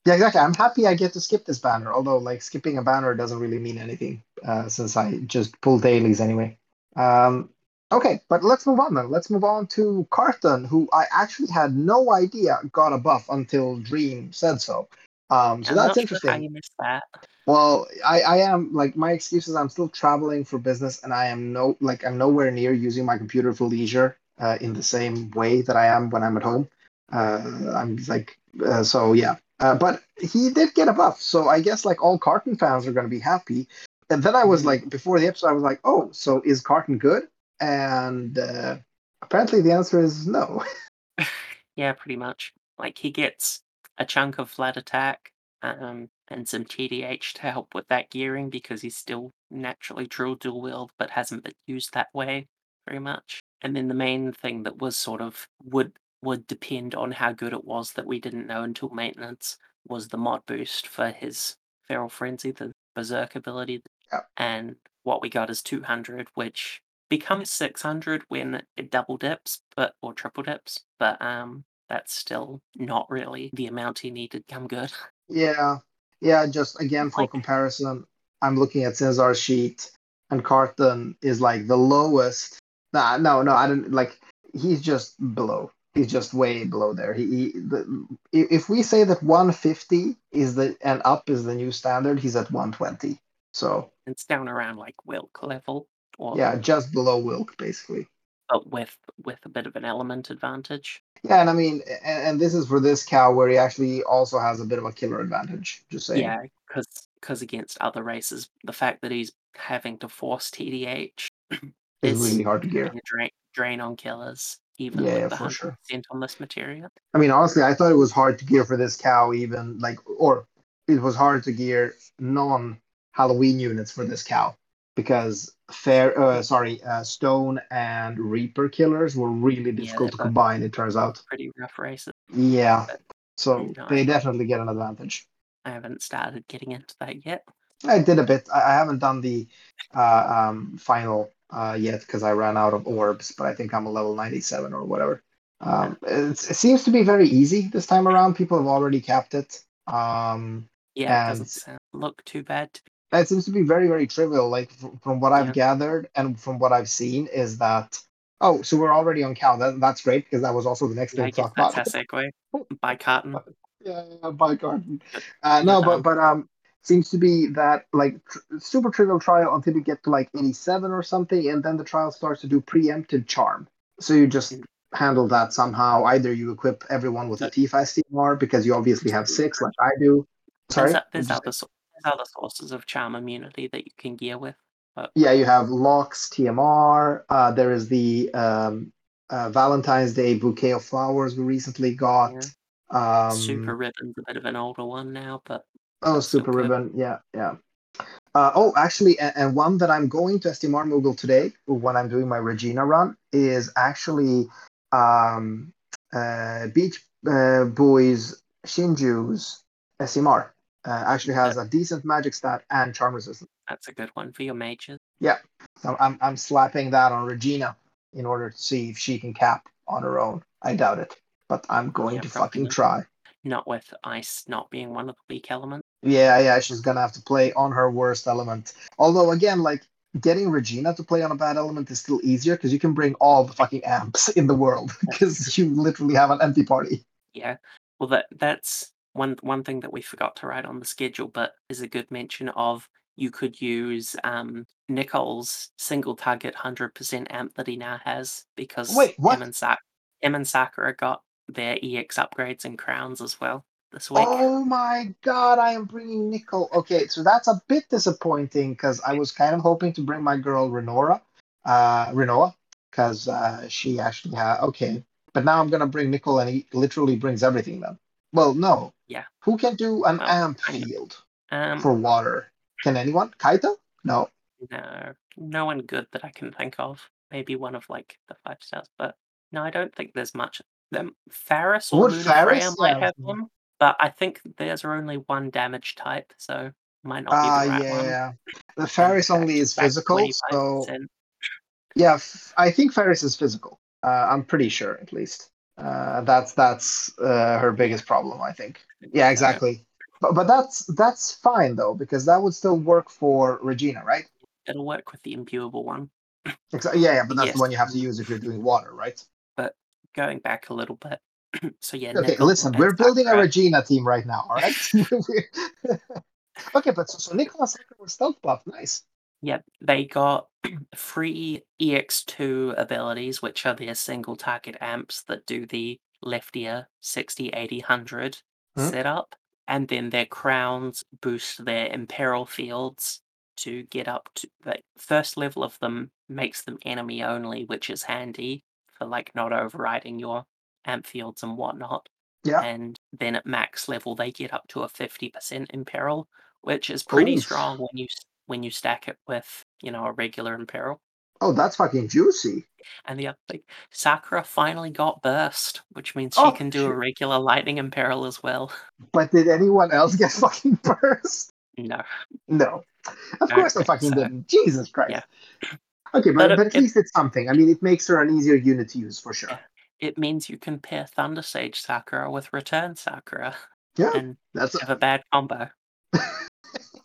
Yeah, 0.04 0.14
exactly. 0.14 0.40
I'm 0.40 0.54
happy 0.54 0.86
I 0.86 0.94
get 0.94 1.14
to 1.14 1.20
skip 1.20 1.46
this 1.46 1.58
banner, 1.58 1.92
although 1.92 2.18
like 2.18 2.42
skipping 2.42 2.76
a 2.76 2.82
banner 2.82 3.14
doesn't 3.14 3.38
really 3.38 3.58
mean 3.58 3.78
anything 3.78 4.22
uh, 4.44 4.68
since 4.68 4.96
I 4.96 5.18
just 5.20 5.58
pull 5.62 5.78
dailies 5.78 6.20
anyway. 6.20 6.58
Um, 6.96 7.50
okay, 7.92 8.20
but 8.28 8.44
let's 8.44 8.66
move 8.66 8.80
on 8.80 8.94
then. 8.94 9.10
Let's 9.10 9.30
move 9.30 9.44
on 9.44 9.66
to 9.68 10.06
Carton, 10.10 10.64
who 10.64 10.88
I 10.92 11.04
actually 11.12 11.50
had 11.50 11.76
no 11.76 12.12
idea 12.12 12.58
got 12.72 12.92
a 12.92 12.98
buff 12.98 13.26
until 13.28 13.78
Dream 13.78 14.32
said 14.32 14.60
so. 14.60 14.88
Um, 15.30 15.62
so 15.62 15.70
I'm 15.70 15.76
that's 15.76 15.98
interesting. 15.98 16.30
Sure 16.30 16.38
you 16.38 16.50
missed 16.50 16.72
that. 16.78 17.04
Well, 17.46 17.86
I, 18.04 18.20
I 18.20 18.36
am 18.38 18.72
like 18.72 18.96
my 18.96 19.12
excuse 19.12 19.48
is 19.48 19.54
I'm 19.54 19.68
still 19.68 19.88
traveling 19.88 20.44
for 20.44 20.58
business 20.58 21.02
and 21.02 21.12
I 21.12 21.26
am 21.26 21.52
no 21.52 21.76
like 21.80 22.04
I'm 22.04 22.18
nowhere 22.18 22.50
near 22.50 22.72
using 22.72 23.04
my 23.04 23.16
computer 23.16 23.52
for 23.52 23.66
leisure 23.66 24.16
uh, 24.38 24.58
in 24.60 24.74
the 24.74 24.82
same 24.82 25.30
way 25.30 25.62
that 25.62 25.76
I 25.76 25.86
am 25.86 26.10
when 26.10 26.22
I'm 26.22 26.36
at 26.36 26.42
home. 26.42 26.68
Uh, 27.10 27.72
I'm 27.74 27.96
like 28.06 28.38
uh, 28.64 28.82
so 28.82 29.12
yeah. 29.12 29.36
Uh, 29.60 29.74
but 29.74 30.02
he 30.20 30.50
did 30.50 30.72
get 30.74 30.86
a 30.86 30.92
buff, 30.92 31.20
so 31.20 31.48
I 31.48 31.60
guess 31.60 31.84
like 31.84 32.02
all 32.02 32.18
Carton 32.18 32.56
fans 32.56 32.86
are 32.86 32.92
going 32.92 33.06
to 33.06 33.10
be 33.10 33.18
happy. 33.18 33.66
And 34.10 34.22
then 34.22 34.34
I 34.34 34.44
was 34.44 34.60
mm-hmm. 34.60 34.68
like, 34.68 34.88
before 34.88 35.18
the 35.18 35.26
episode, 35.26 35.48
I 35.48 35.52
was 35.52 35.62
like, 35.62 35.80
oh, 35.84 36.08
so 36.12 36.40
is 36.44 36.60
Carton 36.60 36.98
good? 36.98 37.24
And 37.60 38.38
uh, 38.38 38.76
apparently 39.22 39.60
the 39.60 39.72
answer 39.72 40.00
is 40.00 40.26
no. 40.26 40.64
yeah, 41.76 41.92
pretty 41.92 42.16
much. 42.16 42.52
Like 42.78 42.98
he 42.98 43.10
gets 43.10 43.60
a 43.98 44.04
chunk 44.04 44.38
of 44.38 44.50
flat 44.50 44.76
attack, 44.76 45.32
um, 45.62 46.08
and 46.28 46.46
some 46.48 46.64
TDH 46.64 47.32
to 47.34 47.42
help 47.42 47.74
with 47.74 47.88
that 47.88 48.10
gearing 48.10 48.50
because 48.50 48.82
he's 48.82 48.96
still 48.96 49.32
naturally 49.50 50.06
true 50.06 50.36
dual 50.36 50.60
wield 50.60 50.90
but 50.98 51.10
hasn't 51.10 51.44
been 51.44 51.54
used 51.66 51.94
that 51.94 52.08
way 52.14 52.46
very 52.86 53.00
much. 53.00 53.40
And 53.62 53.74
then 53.74 53.88
the 53.88 53.94
main 53.94 54.32
thing 54.32 54.62
that 54.64 54.78
was 54.78 54.96
sort 54.96 55.20
of 55.20 55.46
would 55.64 55.92
would 56.22 56.46
depend 56.46 56.94
on 56.94 57.12
how 57.12 57.32
good 57.32 57.52
it 57.52 57.64
was 57.64 57.92
that 57.92 58.06
we 58.06 58.20
didn't 58.20 58.46
know 58.46 58.62
until 58.62 58.88
maintenance 58.90 59.56
was 59.88 60.08
the 60.08 60.16
mod 60.16 60.44
boost 60.46 60.86
for 60.86 61.10
his 61.10 61.54
Feral 61.86 62.08
Frenzy, 62.08 62.50
the 62.50 62.72
Berserk 62.94 63.36
ability. 63.36 63.82
And 64.36 64.76
what 65.04 65.22
we 65.22 65.28
got 65.28 65.48
is 65.48 65.62
200, 65.62 66.28
which 66.34 66.80
becomes 67.08 67.50
600 67.50 68.22
when 68.28 68.62
it 68.76 68.90
double 68.90 69.16
dips, 69.16 69.60
but 69.76 69.94
or 70.02 70.12
triple 70.12 70.42
dips. 70.42 70.80
But 70.98 71.20
um, 71.22 71.64
that's 71.88 72.14
still 72.14 72.60
not 72.76 73.10
really 73.10 73.50
the 73.52 73.66
amount 73.66 74.00
he 74.00 74.10
needed 74.10 74.46
to 74.46 74.54
come 74.54 74.66
good. 74.66 74.92
Yeah, 75.30 75.80
yeah, 76.22 76.46
just 76.46 76.80
again 76.80 77.10
for 77.10 77.20
like, 77.20 77.30
comparison, 77.30 78.06
I'm 78.40 78.56
looking 78.56 78.84
at 78.84 78.94
Sinzar's 78.94 79.38
sheet, 79.38 79.90
and 80.30 80.42
Carton 80.42 81.16
is 81.20 81.38
like 81.38 81.66
the 81.66 81.76
lowest. 81.76 82.58
Nah, 82.94 83.18
no, 83.18 83.42
no, 83.42 83.52
I 83.52 83.66
don't 83.66 83.92
like. 83.92 84.18
He's 84.54 84.80
just 84.80 85.16
below. 85.34 85.70
he's 85.94 86.10
just 86.10 86.32
way 86.32 86.64
below 86.64 86.94
there. 86.94 87.12
He, 87.12 87.26
he 87.26 87.50
the, 87.58 88.06
if 88.32 88.70
we 88.70 88.82
say 88.82 89.04
that 89.04 89.22
150 89.22 90.16
is 90.32 90.54
the 90.54 90.74
and 90.80 91.02
up 91.04 91.28
is 91.28 91.44
the 91.44 91.54
new 91.54 91.72
standard, 91.72 92.18
he's 92.18 92.36
at 92.36 92.50
120. 92.50 93.20
So 93.52 93.90
It's 94.06 94.24
down 94.24 94.48
around 94.48 94.76
like 94.76 94.94
Wilk 95.04 95.42
level, 95.42 95.88
or 96.18 96.36
yeah, 96.36 96.56
just 96.56 96.92
below 96.92 97.18
Wilk 97.18 97.56
basically. 97.56 98.06
but 98.48 98.68
with 98.70 98.96
with 99.24 99.38
a 99.44 99.48
bit 99.48 99.66
of 99.66 99.76
an 99.76 99.84
element 99.84 100.30
advantage. 100.30 101.02
Yeah, 101.24 101.40
and 101.40 101.50
I 101.50 101.52
mean, 101.52 101.82
and, 102.04 102.22
and 102.28 102.40
this 102.40 102.54
is 102.54 102.66
for 102.68 102.78
this 102.80 103.04
cow 103.04 103.32
where 103.32 103.48
he 103.48 103.56
actually 103.56 104.02
also 104.04 104.38
has 104.38 104.60
a 104.60 104.64
bit 104.64 104.78
of 104.78 104.84
a 104.84 104.92
killer 104.92 105.20
advantage. 105.20 105.82
Just 105.90 106.06
saying. 106.06 106.22
Yeah, 106.22 106.42
because 106.68 106.86
because 107.20 107.42
against 107.42 107.78
other 107.80 108.02
races, 108.02 108.50
the 108.64 108.72
fact 108.72 109.02
that 109.02 109.10
he's 109.10 109.32
having 109.56 109.98
to 109.98 110.08
force 110.08 110.50
TDH 110.50 111.28
is 112.02 112.20
really 112.20 112.42
hard 112.44 112.62
to 112.62 112.68
gear. 112.68 112.86
gonna 112.88 113.00
drain 113.04 113.30
drain 113.52 113.80
on 113.80 113.96
killers, 113.96 114.58
even 114.78 115.04
Yeah, 115.04 115.22
with 115.22 115.30
the 115.30 115.36
for 115.36 115.50
sure. 115.50 115.78
on 116.10 116.20
this 116.20 116.38
material. 116.38 116.88
I 117.14 117.18
mean, 117.18 117.30
honestly, 117.32 117.62
I 117.62 117.74
thought 117.74 117.90
it 117.90 117.96
was 117.96 118.12
hard 118.12 118.38
to 118.38 118.44
gear 118.44 118.64
for 118.64 118.76
this 118.76 118.96
cow, 118.96 119.32
even 119.32 119.78
like, 119.80 119.98
or 120.08 120.46
it 120.86 121.00
was 121.00 121.16
hard 121.16 121.42
to 121.44 121.52
gear 121.52 121.94
non 122.20 122.78
Halloween 123.12 123.58
units 123.58 123.90
for 123.90 124.04
this 124.04 124.22
cow 124.22 124.54
because 124.98 125.54
fair, 125.70 126.20
uh, 126.20 126.42
sorry, 126.42 126.82
uh, 126.82 127.04
stone 127.04 127.60
and 127.70 128.18
reaper 128.18 128.68
killers 128.68 129.14
were 129.14 129.30
really 129.30 129.70
difficult 129.70 130.10
to 130.10 130.18
combine. 130.18 130.60
It 130.60 130.72
turns 130.72 130.96
out. 130.96 131.22
Pretty 131.28 131.52
rough 131.56 131.78
races. 131.78 132.12
Yeah, 132.34 132.84
so 133.36 133.72
they 133.88 134.04
definitely 134.04 134.46
get 134.46 134.58
an 134.58 134.68
advantage. 134.68 135.28
I 135.64 135.70
haven't 135.70 136.02
started 136.02 136.48
getting 136.48 136.72
into 136.72 136.96
that 136.98 137.24
yet. 137.24 137.44
I 137.86 138.00
did 138.00 138.18
a 138.18 138.24
bit. 138.24 138.48
I, 138.52 138.74
haven't 138.74 138.98
done 138.98 139.20
the 139.20 139.46
uh, 139.94 140.48
um, 140.48 140.76
final 140.78 141.30
uh, 141.50 141.76
yet 141.78 142.00
because 142.00 142.24
I 142.24 142.32
ran 142.32 142.56
out 142.56 142.74
of 142.74 142.88
orbs, 142.88 143.32
but 143.38 143.46
I 143.46 143.54
think 143.54 143.72
I'm 143.72 143.86
a 143.86 143.92
level 143.92 144.16
97 144.16 144.72
or 144.72 144.82
whatever. 144.82 145.22
Um, 145.60 145.96
it's, 146.08 146.50
it 146.50 146.54
seems 146.54 146.82
to 146.84 146.90
be 146.90 147.04
very 147.04 147.28
easy 147.28 147.68
this 147.68 147.86
time 147.86 148.08
around. 148.08 148.34
People 148.34 148.58
have 148.58 148.66
already 148.66 149.00
capped 149.00 149.34
it. 149.34 149.62
Um, 149.86 150.68
Yeah, 150.96 151.26
it 151.26 151.38
doesn't 151.38 151.78
look 151.92 152.24
too 152.24 152.42
bad. 152.42 152.74
to- 152.74 152.82
it 153.12 153.28
seems 153.28 153.44
to 153.46 153.50
be 153.50 153.62
very, 153.62 153.88
very 153.88 154.06
trivial. 154.06 154.48
Like 154.48 154.70
from 155.02 155.20
what 155.20 155.32
I've 155.32 155.46
Yeah. 155.46 155.52
gathered 155.52 156.08
and 156.14 156.38
from 156.38 156.58
what 156.58 156.72
I've 156.72 156.90
seen, 156.90 157.26
is 157.28 157.58
that 157.58 158.00
oh, 158.40 158.62
so 158.62 158.76
we're 158.76 158.92
already 158.94 159.24
on 159.24 159.34
cow. 159.34 159.56
That, 159.56 159.80
that's 159.80 160.00
great 160.02 160.24
because 160.24 160.42
that 160.42 160.54
was 160.54 160.64
also 160.66 160.86
the 160.86 160.94
next 160.94 161.14
Yeah, 161.14 161.22
thing 161.24 161.32
to 161.32 161.42
talk 161.42 161.52
about. 161.52 161.74
that's 161.74 161.94
our 161.94 162.02
segue. 162.04 162.30
By 162.80 162.96
cotton 162.96 163.36
yeah, 163.84 164.04
yeah, 164.22 164.30
by 164.30 164.56
cotton 164.56 165.00
Uh, 165.42 165.62
no, 165.64 165.82
but 165.82 166.02
but 166.02 166.18
um, 166.18 166.48
seems 166.82 167.10
to 167.10 167.18
be 167.18 167.46
that 167.48 167.86
like 167.92 168.16
tr- 168.30 168.38
super 168.58 168.90
trivial 168.90 169.18
trial 169.20 169.54
until 169.54 169.74
you 169.74 169.80
get 169.82 170.02
to 170.04 170.10
like 170.10 170.28
87 170.36 170.90
or 170.90 171.02
something, 171.02 171.48
and 171.50 171.62
then 171.62 171.76
the 171.76 171.84
trial 171.84 172.10
starts 172.10 172.40
to 172.42 172.46
do 172.46 172.60
preempted 172.60 173.26
charm. 173.26 173.68
So 174.00 174.14
you 174.14 174.26
just 174.26 174.52
Mm. 174.52 174.64
handle 174.94 175.28
that 175.28 175.52
somehow. 175.52 176.04
Either 176.04 176.32
you 176.32 176.50
equip 176.52 176.84
everyone 176.88 177.28
with 177.28 177.42
a 177.42 177.50
T5 177.50 178.02
TMR 178.10 178.38
because 178.38 178.64
you 178.64 178.74
obviously 178.74 179.10
have 179.10 179.28
six, 179.28 179.60
like 179.60 179.74
I 179.80 179.90
do. 180.00 180.26
Sorry. 180.70 180.92
There's, 181.12 181.28
there's 181.28 181.56
so- 181.58 181.68
there's 182.02 182.14
other 182.14 182.24
sources 182.38 182.72
of 182.72 182.86
charm 182.86 183.14
immunity 183.14 183.68
that 183.72 183.84
you 183.84 183.92
can 183.96 184.16
gear 184.16 184.38
with. 184.38 184.56
yeah, 185.14 185.32
you 185.32 185.44
have 185.44 185.68
locks, 185.68 186.28
TMR. 186.28 187.22
Uh, 187.28 187.50
there 187.52 187.72
is 187.72 187.88
the 187.88 188.32
um, 188.34 188.92
uh, 189.30 189.50
Valentine's 189.50 190.14
Day 190.14 190.34
bouquet 190.34 190.72
of 190.72 190.84
flowers 190.84 191.36
we 191.36 191.44
recently 191.44 191.94
got. 191.94 192.32
Um, 192.90 193.36
Super 193.36 193.76
ribbon's 193.76 194.14
a 194.18 194.22
bit 194.26 194.36
of 194.36 194.44
an 194.44 194.56
older 194.56 194.84
one 194.84 195.12
now, 195.12 195.42
but 195.44 195.64
Oh, 196.02 196.20
Super 196.20 196.52
good. 196.52 196.70
Ribbon. 196.70 196.92
Yeah, 196.94 197.18
yeah. 197.34 197.56
Uh, 198.34 198.52
oh, 198.54 198.72
actually, 198.76 199.18
and, 199.18 199.32
and 199.36 199.56
one 199.56 199.78
that 199.78 199.90
I'm 199.90 200.08
going 200.08 200.38
to 200.40 200.48
STMR 200.48 200.86
Moogle 200.86 201.16
today 201.16 201.52
when 201.66 201.96
I'm 201.96 202.08
doing 202.08 202.28
my 202.28 202.36
Regina 202.36 202.84
run 202.84 203.16
is 203.32 203.72
actually 203.76 204.48
um, 204.92 205.72
uh, 206.12 206.68
Beach 206.68 207.02
uh, 207.28 207.64
Boys 207.64 208.40
Shinju's 208.66 209.64
SMR. 210.00 210.50
Uh, 210.88 211.04
actually 211.06 211.34
has 211.34 211.58
a 211.58 211.68
decent 211.68 212.02
magic 212.02 212.32
stat 212.32 212.62
and 212.70 212.94
charm 212.94 213.14
resistance. 213.14 213.50
that's 213.68 213.88
a 213.88 213.92
good 213.92 214.08
one 214.14 214.32
for 214.32 214.42
your 214.42 214.54
mages. 214.54 214.98
Yeah, 215.20 215.36
so 215.82 215.96
I'm, 216.00 216.16
I'm 216.22 216.38
slapping 216.38 216.90
that 216.92 217.12
on 217.12 217.26
Regina 217.26 217.76
in 218.14 218.24
order 218.24 218.48
to 218.48 218.56
see 218.56 218.88
if 218.88 218.96
she 218.96 219.18
can 219.18 219.34
cap 219.34 219.68
on 219.86 220.02
her 220.02 220.18
own. 220.18 220.42
I 220.62 220.76
doubt 220.76 220.98
it, 220.98 221.14
but 221.46 221.66
I'm 221.68 221.90
going 221.90 222.14
Yeah, 222.16 222.20
to 222.22 222.28
fucking 222.30 222.62
not. 222.64 222.72
try. 222.72 223.02
Not 223.44 223.68
with 223.68 223.92
ice 224.02 224.44
not 224.48 224.70
being 224.70 224.94
one 224.94 225.10
of 225.10 225.16
the 225.16 225.34
weak 225.34 225.50
elements. 225.50 225.86
Yeah, 226.02 226.38
yeah, 226.38 226.58
she's 226.60 226.80
gonna 226.80 227.00
have 227.02 227.12
to 227.12 227.22
play 227.22 227.52
on 227.52 227.70
her 227.72 227.90
worst 227.90 228.26
element. 228.26 228.72
Although, 228.98 229.32
again, 229.32 229.62
like 229.62 229.82
getting 230.18 230.48
Regina 230.50 230.94
to 230.94 231.02
play 231.04 231.22
on 231.22 231.32
a 231.32 231.36
bad 231.36 231.58
element 231.58 231.90
is 231.90 232.00
still 232.00 232.20
easier 232.22 232.56
because 232.56 232.72
you 232.72 232.78
can 232.78 232.94
bring 232.94 233.12
all 233.16 233.44
the 233.44 233.52
fucking 233.52 233.84
amps 233.84 234.28
in 234.38 234.46
the 234.46 234.54
world 234.54 234.92
because 235.10 235.58
you 235.58 235.66
literally 235.68 236.14
have 236.14 236.30
an 236.30 236.38
empty 236.40 236.64
party. 236.64 237.04
Yeah. 237.34 237.58
Well, 238.00 238.08
that 238.08 238.26
that's 238.38 238.92
one 239.18 239.36
one 239.42 239.64
thing 239.64 239.80
that 239.80 239.92
we 239.92 240.00
forgot 240.00 240.36
to 240.36 240.46
write 240.46 240.64
on 240.64 240.78
the 240.78 240.86
schedule, 240.86 241.28
but 241.28 241.52
is 241.68 241.80
a 241.80 241.88
good 241.88 242.10
mention 242.10 242.48
of 242.50 242.88
you 243.16 243.30
could 243.30 243.60
use 243.60 244.14
um, 244.24 244.64
Nichol's 244.88 245.70
single 245.76 246.16
target 246.16 246.54
hundred 246.54 246.94
percent 246.94 247.26
amp 247.30 247.54
that 247.54 247.66
he 247.66 247.76
now 247.76 248.00
has 248.04 248.44
because 248.56 248.94
Wait, 248.96 249.14
what? 249.18 249.34
him 249.34 249.42
and 249.42 249.56
him 250.22 250.34
and 250.34 250.48
Sakura 250.48 250.94
got 250.94 251.22
their 251.48 251.78
EX 251.82 252.16
upgrades 252.16 252.64
and 252.64 252.78
crowns 252.78 253.20
as 253.20 253.40
well 253.40 253.64
this 253.92 254.10
week. 254.10 254.24
Oh 254.26 254.64
my 254.64 255.14
god, 255.22 255.58
I 255.58 255.72
am 255.72 255.84
bringing 255.84 256.30
Nichol. 256.30 256.70
Okay, 256.72 257.06
so 257.06 257.22
that's 257.22 257.48
a 257.48 257.60
bit 257.68 257.88
disappointing 257.88 258.72
because 258.72 259.00
I 259.06 259.14
was 259.14 259.32
kind 259.32 259.54
of 259.54 259.60
hoping 259.60 259.92
to 259.94 260.00
bring 260.02 260.22
my 260.22 260.36
girl 260.36 260.70
Renora, 260.70 261.20
uh, 261.64 262.06
Rinoa, 262.12 262.54
because 262.90 263.28
uh, 263.28 263.68
she 263.68 263.98
actually 263.98 264.36
had 264.36 264.60
okay. 264.60 265.02
But 265.34 265.44
now 265.44 265.60
I'm 265.60 265.68
gonna 265.68 265.86
bring 265.86 266.10
Nichol, 266.10 266.40
and 266.40 266.50
he 266.50 266.66
literally 266.72 267.16
brings 267.16 267.42
everything 267.42 267.80
then. 267.80 267.98
Well, 268.32 268.54
no. 268.54 268.92
Yeah. 269.08 269.24
Who 269.42 269.56
can 269.56 269.74
do 269.74 270.04
an 270.04 270.18
Well, 270.18 270.28
amp 270.28 270.60
field 270.60 271.16
Um, 271.50 271.80
for 271.80 271.94
water? 271.94 272.52
Can 272.82 272.96
anyone? 272.96 273.30
Kaito? 273.38 273.76
No. 274.04 274.28
no, 274.70 275.14
no 275.36 275.64
one 275.64 275.80
good 275.80 276.06
that 276.12 276.24
I 276.24 276.30
can 276.30 276.52
think 276.52 276.76
of. 276.78 277.08
Maybe 277.30 277.56
one 277.56 277.74
of 277.74 277.84
like 277.88 278.18
the 278.28 278.36
five 278.44 278.58
stars, 278.60 278.86
but 278.98 279.16
no, 279.52 279.62
I 279.62 279.70
don't 279.70 279.94
think 279.94 280.12
there's 280.14 280.34
much. 280.34 280.62
Them 280.90 281.14
Faris 281.30 281.92
or 281.92 282.02
Would 282.02 282.12
Luna 282.12 282.24
Faris? 282.24 282.58
Freya 282.64 282.74
might 282.78 283.02
have 283.02 283.12
one, 283.18 283.46
but 283.78 283.96
I 284.00 284.08
think 284.08 284.40
there's 284.56 284.84
only 284.84 285.16
one 285.16 285.50
damage 285.50 285.94
type, 285.96 286.32
so 286.38 286.72
might 287.04 287.24
not 287.24 287.30
be 287.32 287.36
Ah, 287.36 287.64
the 287.64 287.70
right 287.70 287.90
one. 287.90 288.04
yeah. 288.06 288.32
The 288.76 288.86
Faris 288.86 289.28
And 289.30 289.42
only 289.42 289.58
is 289.58 289.74
physical, 289.74 290.18
so 290.50 290.84
yeah, 291.94 292.14
f- 292.14 292.54
I 292.56 292.70
think 292.70 292.92
Faris 292.94 293.22
is 293.22 293.36
physical. 293.36 293.78
Uh, 294.02 294.28
I'm 294.30 294.44
pretty 294.44 294.68
sure, 294.70 294.98
at 295.02 295.12
least. 295.12 295.50
Uh, 295.78 296.22
that's 296.22 296.52
that's 296.54 297.16
uh, 297.18 297.58
her 297.58 297.72
biggest 297.72 298.06
problem, 298.06 298.42
I 298.42 298.52
think. 298.52 298.80
Yeah, 299.12 299.30
exactly. 299.30 299.84
But 300.20 300.34
but 300.34 300.48
that's 300.48 300.86
that's 300.86 301.32
fine 301.32 301.76
though 301.76 301.94
because 301.94 302.26
that 302.26 302.42
would 302.42 302.54
still 302.54 302.76
work 302.76 303.10
for 303.10 303.60
Regina, 303.62 304.02
right? 304.04 304.28
It'll 304.66 304.84
work 304.84 305.12
with 305.12 305.22
the 305.22 305.34
imbuable 305.34 305.84
one. 305.84 306.10
Exa- 306.72 306.94
yeah, 306.94 307.14
yeah, 307.14 307.24
but 307.26 307.36
that's 307.36 307.46
Yes. 307.48 307.54
the 307.54 307.60
one 307.60 307.70
you 307.70 307.76
have 307.76 307.92
to 307.92 307.98
use 307.98 308.18
if 308.18 308.28
you're 308.28 308.38
doing 308.38 308.62
water, 308.62 308.92
right? 308.92 309.24
But 309.56 309.76
going 310.14 310.40
back 310.40 310.68
a 310.70 310.74
little 310.74 310.96
bit. 310.96 311.20
so 311.80 311.96
yeah. 311.96 312.12
Okay, 312.16 312.36
listen, 312.38 312.74
we're 312.76 312.94
building 312.94 313.26
a 313.26 313.30
Sakura- 313.30 313.44
Regina 313.44 313.82
team 313.82 314.06
right 314.06 314.26
now, 314.26 314.46
all 314.50 314.56
right? 314.56 314.76
okay, 316.74 316.90
but 316.90 317.08
so, 317.08 317.18
so 317.18 317.34
Nicholas 317.34 317.76
was 317.98 318.12
stealth 318.12 318.42
buff, 318.42 318.62
nice. 318.66 319.02
Yep, 319.42 319.64
they 319.80 320.04
got 320.04 320.48
free 320.96 321.62
EX2 321.80 322.74
abilities, 322.76 323.42
which 323.42 323.66
are 323.66 323.74
their 323.74 323.94
single 323.94 324.36
target 324.36 324.76
amps 324.80 325.22
that 325.24 325.46
do 325.46 325.66
the 325.66 326.00
leftier 326.24 326.86
60, 327.00 327.48
80, 327.50 327.80
100 327.80 328.42
Hmm. 328.76 328.90
setup. 328.90 329.34
And 329.66 329.88
then 329.88 330.10
their 330.10 330.26
crowns 330.26 331.04
boost 331.20 331.64
their 331.64 331.88
imperil 331.92 332.46
fields 332.46 333.22
to 333.58 333.82
get 333.84 334.08
up 334.08 334.30
to 334.36 334.48
the 334.62 334.76
first 334.96 335.36
level 335.36 335.62
of 335.62 335.78
them 335.80 336.10
makes 336.28 336.62
them 336.62 336.78
enemy 336.84 337.22
only, 337.22 337.64
which 337.64 337.90
is 337.90 338.04
handy 338.04 338.64
for 338.92 339.06
like 339.06 339.34
not 339.34 339.52
overriding 339.52 340.18
your 340.18 340.44
amp 340.86 341.06
fields 341.06 341.42
and 341.42 341.56
whatnot. 341.58 342.08
Yeah. 342.44 342.64
And 342.64 342.98
then 343.12 343.36
at 343.36 343.46
max 343.46 343.88
level 343.88 344.14
they 344.14 344.30
get 344.32 344.52
up 344.52 344.68
to 344.68 344.82
a 344.82 344.88
50% 344.88 345.70
imperil, 345.72 346.28
which 346.62 346.90
is 346.90 347.02
pretty 347.04 347.36
Oof. 347.36 347.44
strong 347.44 347.78
when 347.78 347.88
you 347.92 348.06
when 348.48 348.64
you 348.64 348.70
stack 348.70 349.06
it 349.06 349.16
with 349.28 349.64
you 349.80 349.92
know 349.92 350.04
a 350.06 350.12
regular 350.12 350.54
imperil. 350.54 351.00
Oh, 351.40 351.52
that's 351.52 351.76
fucking 351.76 352.08
juicy. 352.08 352.66
And 353.04 353.16
the 353.20 353.28
other 353.28 353.38
thing, 353.48 353.60
Sakura 353.92 354.42
finally 354.42 354.90
got 354.90 355.22
burst, 355.22 355.82
which 355.92 356.16
means 356.16 356.34
she 356.34 356.40
Oh, 356.42 356.50
can 356.50 356.68
do 356.68 356.86
a 356.86 356.92
regular 356.92 357.38
lightning 357.38 357.78
imperil 357.78 358.24
as 358.24 358.42
well. 358.42 358.72
But 359.12 359.30
did 359.30 359.46
anyone 359.46 359.92
else 359.92 360.16
get 360.16 360.32
fucking 360.32 360.80
burst? 361.00 361.52
No, 361.76 362.02
No. 362.48 362.82
Of 363.40 363.52
I 363.52 363.54
course 363.54 363.76
I 363.76 363.84
fucking 363.84 364.08
so. 364.08 364.14
didn't. 364.16 364.48
Jesus 364.48 364.88
Christ. 364.90 365.12
Yeah. 365.12 365.22
Okay, 366.12 366.32
But 366.32 366.48
but, 366.48 366.56
but 366.56 366.66
at 366.66 366.74
it- 366.74 366.80
least 366.80 366.96
it's 366.96 367.12
something. 367.12 367.48
I 367.48 367.52
mean, 367.52 367.68
it 367.68 367.80
makes 367.82 368.08
her 368.08 368.20
an 368.20 368.36
easier 368.36 368.56
unit 368.56 368.88
to 368.90 368.98
use 368.98 369.20
for 369.20 369.32
sure. 369.32 369.56
It 370.00 370.18
means 370.18 370.48
you 370.48 370.56
can 370.58 370.80
pair 370.80 371.06
Thunder 371.06 371.42
Sage 371.42 371.80
Sakura 371.80 372.30
with 372.32 372.52
Return 372.52 372.96
Sakura 372.96 373.54
Yeah, 373.96 374.10
and 374.14 374.36
that's. 374.54 374.80
have 374.80 374.90
a 374.90 374.96
bad 374.96 375.22
combo. 375.32 375.68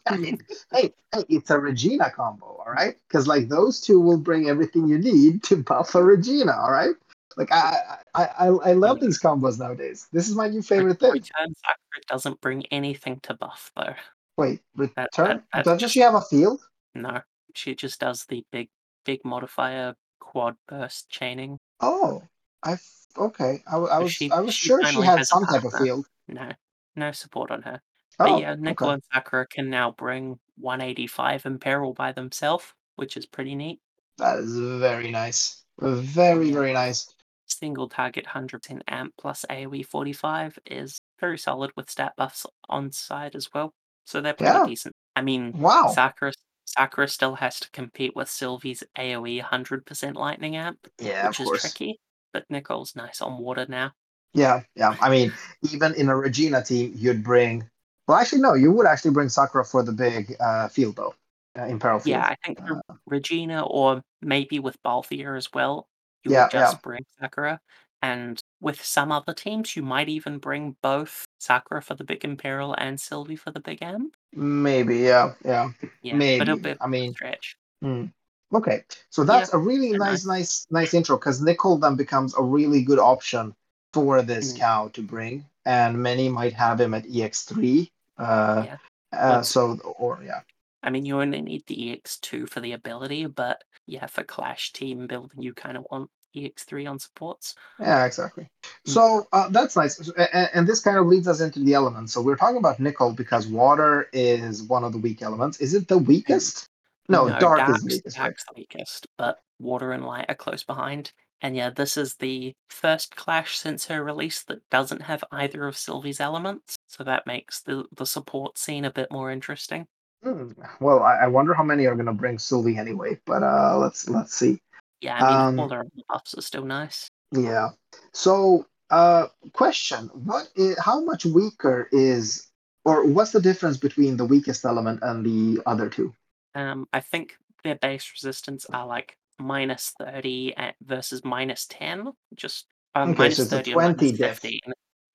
I 0.05 0.17
mean, 0.17 0.39
hey, 0.71 0.93
hey, 1.13 1.23
it's 1.29 1.49
a 1.49 1.59
Regina 1.59 2.09
combo, 2.11 2.45
all 2.45 2.71
right? 2.71 2.95
Because 3.07 3.27
like 3.27 3.47
those 3.49 3.79
two 3.81 3.99
will 3.99 4.17
bring 4.17 4.49
everything 4.49 4.87
you 4.87 4.97
need 4.97 5.43
to 5.43 5.57
buff 5.57 5.95
a 5.95 6.03
Regina, 6.03 6.53
all 6.53 6.71
right? 6.71 6.95
Like 7.37 7.51
I 7.51 7.97
I 8.13 8.25
I, 8.25 8.47
I 8.47 8.71
love 8.73 8.99
these 8.99 9.19
combos 9.19 9.59
nowadays. 9.59 10.07
This 10.11 10.29
is 10.29 10.35
my 10.35 10.47
new 10.47 10.61
favorite 10.61 10.99
thing. 10.99 11.13
Return 11.13 11.53
Sakura 11.55 12.03
doesn't 12.07 12.41
bring 12.41 12.65
anything 12.67 13.19
to 13.21 13.33
buff 13.33 13.71
though. 13.75 13.95
Wait, 14.37 14.61
That- 14.75 14.89
return? 15.15 15.27
that- 15.37 15.43
that's 15.53 15.65
Doesn't 15.65 15.79
just- 15.79 15.93
she 15.93 15.99
have 16.01 16.15
a 16.15 16.21
field? 16.21 16.61
No, 16.95 17.21
she 17.55 17.73
just 17.75 17.99
does 17.99 18.25
the 18.25 18.45
big 18.51 18.69
big 19.05 19.25
modifier 19.25 19.95
quad 20.19 20.55
burst 20.67 21.09
chaining. 21.09 21.57
Oh, 21.79 22.21
I 22.63 22.77
okay. 23.17 23.63
I, 23.65 23.77
I 23.77 23.99
was 23.99 24.11
she- 24.11 24.29
I 24.31 24.41
was 24.41 24.53
she 24.53 24.67
sure 24.67 24.85
she 24.85 25.01
had 25.01 25.25
some 25.25 25.45
type 25.45 25.63
of 25.63 25.73
field. 25.73 26.05
No, 26.27 26.51
no 26.95 27.11
support 27.13 27.49
on 27.51 27.63
her. 27.63 27.81
Oh, 28.19 28.25
But 28.25 28.41
yeah, 28.41 28.55
Nichol 28.55 28.87
okay. 28.89 28.93
and 28.95 29.03
Sakura 29.13 29.47
can 29.47 29.69
now 29.69 29.91
bring 29.91 30.39
185 30.57 31.45
imperil 31.45 31.93
by 31.93 32.11
themselves, 32.11 32.65
which 32.95 33.17
is 33.17 33.25
pretty 33.25 33.55
neat. 33.55 33.79
That 34.17 34.39
is 34.39 34.57
very 34.57 35.09
nice. 35.11 35.63
Very 35.79 36.51
very 36.51 36.73
nice. 36.73 37.07
Single 37.47 37.89
target 37.89 38.25
100% 38.25 38.81
amp 38.87 39.13
plus 39.17 39.45
AoE 39.49 39.85
45 39.85 40.59
is 40.65 40.99
very 41.19 41.37
solid 41.37 41.71
with 41.75 41.89
stat 41.89 42.13
buffs 42.17 42.45
on 42.69 42.91
side 42.91 43.35
as 43.35 43.49
well. 43.53 43.73
So 44.05 44.21
they're 44.21 44.33
pretty 44.33 44.51
Yeah. 44.53 44.65
decent. 44.65 44.95
I 45.15 45.21
mean, 45.21 45.51
Wow. 45.53 45.87
Sakura 45.93 46.31
Sakura 46.65 47.07
still 47.07 47.35
has 47.35 47.59
to 47.59 47.69
compete 47.71 48.15
with 48.15 48.29
Sylvie's 48.29 48.83
AoE 48.97 49.39
100% 49.41 50.15
lightning 50.15 50.55
amp, 50.55 50.79
Yeah, 50.99 51.27
which 51.27 51.39
is 51.39 51.45
course. 51.47 51.61
tricky. 51.61 51.99
But 52.31 52.45
Nichol's 52.49 52.95
nice 52.95 53.21
on 53.21 53.37
water 53.37 53.65
now. 53.69 53.91
Yeah, 54.33 54.63
yeah. 54.75 54.95
I 54.99 55.09
mean, 55.09 55.31
even 55.71 55.93
in 55.93 56.09
a 56.09 56.15
Regina 56.15 56.63
team, 56.63 56.93
you'd 56.95 57.23
bring. 57.23 57.69
Well, 58.07 58.17
actually, 58.17 58.41
no. 58.41 58.53
You 58.53 58.71
would 58.71 58.85
actually 58.85 59.11
bring 59.11 59.29
Sakura 59.29 59.63
for 59.63 59.83
the 59.83 59.91
big 59.91 60.35
uh, 60.39 60.67
field 60.67 60.95
though, 60.95 61.15
uh, 61.57 61.63
Imperil 61.63 61.99
field. 61.99 62.17
Yeah, 62.17 62.25
I 62.25 62.35
think 62.43 62.65
for 62.67 62.81
Regina 63.05 63.65
or 63.65 64.01
maybe 64.21 64.59
with 64.59 64.81
Balthier 64.83 65.37
as 65.37 65.51
well, 65.53 65.87
you 66.23 66.31
Yeah, 66.31 66.43
would 66.43 66.51
just 66.51 66.81
bring 66.81 67.05
Sakura. 67.19 67.59
And 68.01 68.41
with 68.59 68.83
some 68.83 69.13
other 69.13 69.33
teams, 69.33 69.77
you 69.77 69.81
might 69.81 70.09
even 70.09 70.37
bring 70.37 70.75
both 70.81 71.25
Sakura 71.39 71.81
for 71.81 71.95
the 71.95 72.03
big 72.03 72.25
Imperil 72.25 72.75
and 72.77 72.99
Sylvie 72.99 73.37
for 73.37 73.51
the 73.51 73.61
big 73.61 73.81
M. 73.81 74.11
Maybe. 74.33 74.97
Yeah, 74.97 75.33
yeah. 75.45 75.71
Yeah, 76.01 76.15
Maybe. 76.15 76.39
but 76.39 76.49
it'll 76.49 76.59
be 76.59 76.71
a 76.71 76.77
I 76.81 76.87
mean, 76.87 77.13
stretch. 77.13 77.55
Hmm. 77.81 78.05
Okay, 78.53 78.83
so 79.09 79.23
that's 79.23 79.53
a 79.53 79.57
really 79.57 79.93
nice, 79.93 80.25
nice, 80.25 80.67
nice 80.69 80.93
intro 80.93 81.17
because 81.17 81.41
Nichol 81.41 81.77
then 81.77 81.95
becomes 81.95 82.35
a 82.37 82.43
really 82.43 82.83
good 82.83 82.99
option 82.99 83.55
for 83.93 84.21
this 84.21 84.53
Mm. 84.53 84.59
cow 84.59 84.87
to 84.89 85.01
bring, 85.01 85.45
and 85.65 85.97
many 85.97 86.29
might 86.29 86.53
have 86.53 86.79
him 86.79 86.93
at 86.93 87.05
EX3. 87.05 87.91
Uh, 88.17 88.63
Yeah. 88.65 88.77
uh, 89.11 89.41
so 89.41 89.77
or 89.97 90.21
yeah, 90.23 90.41
I 90.83 90.89
mean, 90.89 91.05
you 91.05 91.19
only 91.21 91.41
need 91.41 91.63
the 91.67 91.75
EX2 91.75 92.49
for 92.49 92.59
the 92.59 92.73
ability, 92.73 93.25
but 93.27 93.63
yeah, 93.85 94.05
for 94.07 94.23
Clash 94.23 94.71
team 94.73 95.07
building, 95.07 95.41
you 95.41 95.53
kind 95.53 95.77
of 95.77 95.85
want 95.91 96.09
EX3 96.35 96.89
on 96.89 96.97
supports. 96.99 97.53
yeah, 97.79 98.05
exactly. 98.05 98.49
Mm. 98.63 98.91
So 98.91 99.27
uh, 99.33 99.49
that's 99.49 99.75
nice, 99.75 99.97
So- 99.97 100.13
a- 100.17 100.23
a- 100.23 100.55
and, 100.55 100.67
this 100.67 100.79
kind 100.79 100.97
of 100.97 101.05
leads 101.05 101.27
us 101.27 101.41
into 101.41 101.59
the 101.59 101.73
elements. 101.75 102.11
So 102.13 102.21
we're 102.21 102.35
talking 102.37 102.57
about 102.57 102.79
Nichol 102.79 103.13
because 103.13 103.45
water 103.47 104.09
is 104.13 104.63
one 104.63 104.83
of 104.83 104.93
the 104.93 104.97
weak 104.97 105.21
elements. 105.21 105.59
Is 105.59 105.73
it 105.75 105.87
the 105.87 105.97
weakest? 105.99 106.67
No, 107.09 107.27
dark 107.27 107.35
is 107.35 107.39
Dark's, 107.67 107.81
the 107.83 107.85
weakest, 107.95 108.17
right? 108.19 108.33
The 108.47 108.53
weakest, 108.61 109.07
but 109.17 109.39
Water 109.59 109.91
and 109.91 110.05
Light 110.05 110.25
are 110.29 110.35
close 110.35 110.63
behind. 110.63 111.11
And 111.43 111.57
yeah, 111.57 111.69
this 111.69 111.97
is 111.97 112.15
the 112.15 112.53
first 112.69 113.17
Clash 113.17 113.57
since 113.57 113.85
her 113.87 114.01
release 114.01 114.43
that 114.43 114.67
doesn't 114.69 115.01
have 115.01 115.25
either 115.33 115.67
of 115.67 115.77
Sylvie's 115.77 116.21
elements, 116.21 116.77
so 116.87 117.03
that 117.03 117.27
makes 117.27 117.61
the, 117.61 117.83
the 117.95 118.05
support 118.05 118.57
scene 118.57 118.85
a 118.85 118.91
bit 118.91 119.11
more 119.11 119.29
interesting. 119.29 119.85
Hmm. 120.23 120.51
Well, 120.79 121.03
I, 121.03 121.15
I 121.23 121.27
wonder 121.27 121.53
how 121.53 121.63
many 121.63 121.85
are 121.85 121.95
going 121.95 122.05
to 122.05 122.13
bring 122.13 122.39
Sylvie 122.39 122.77
anyway. 122.77 123.19
But 123.25 123.43
uh, 123.43 123.77
let's 123.77 124.07
let's 124.07 124.33
see. 124.33 124.57
Yeah, 125.01 125.17
I 125.17 125.29
mean, 125.29 125.47
Um, 125.47 125.59
all 125.59 125.67
their 125.67 125.83
buffs 126.07 126.33
are 126.33 126.41
still 126.41 126.63
nice. 126.63 127.09
Yeah. 127.33 127.71
So, 128.13 128.65
uh, 128.89 129.27
question: 129.51 130.09
What 130.13 130.47
is 130.55 130.79
how 130.79 131.03
much 131.03 131.25
weaker 131.25 131.89
is, 131.91 132.47
or 132.85 133.05
what's 133.05 133.31
the 133.31 133.41
difference 133.41 133.75
between 133.75 134.15
the 134.15 134.23
weakest 134.23 134.63
element 134.63 135.01
and 135.03 135.25
the 135.25 135.61
other 135.65 135.89
two? 135.89 136.13
Um, 136.55 136.87
I 136.93 137.01
think 137.01 137.35
their 137.65 137.75
base 137.75 138.09
resistance 138.15 138.65
are 138.71 138.87
like 138.87 139.17
minus 139.39 139.93
30 139.99 140.55
at- 140.55 140.75
versus 140.81 141.23
minus 141.23 141.65
10, 141.67 142.11
just 142.35 142.67
um, 142.95 143.11
Okay, 143.11 143.19
minus 143.19 143.37
so 143.37 143.45
30 143.45 143.71
and 143.71 143.81
minus 143.81 143.97
20 143.97 144.11
diff. 144.17 144.39
15. 144.39 144.59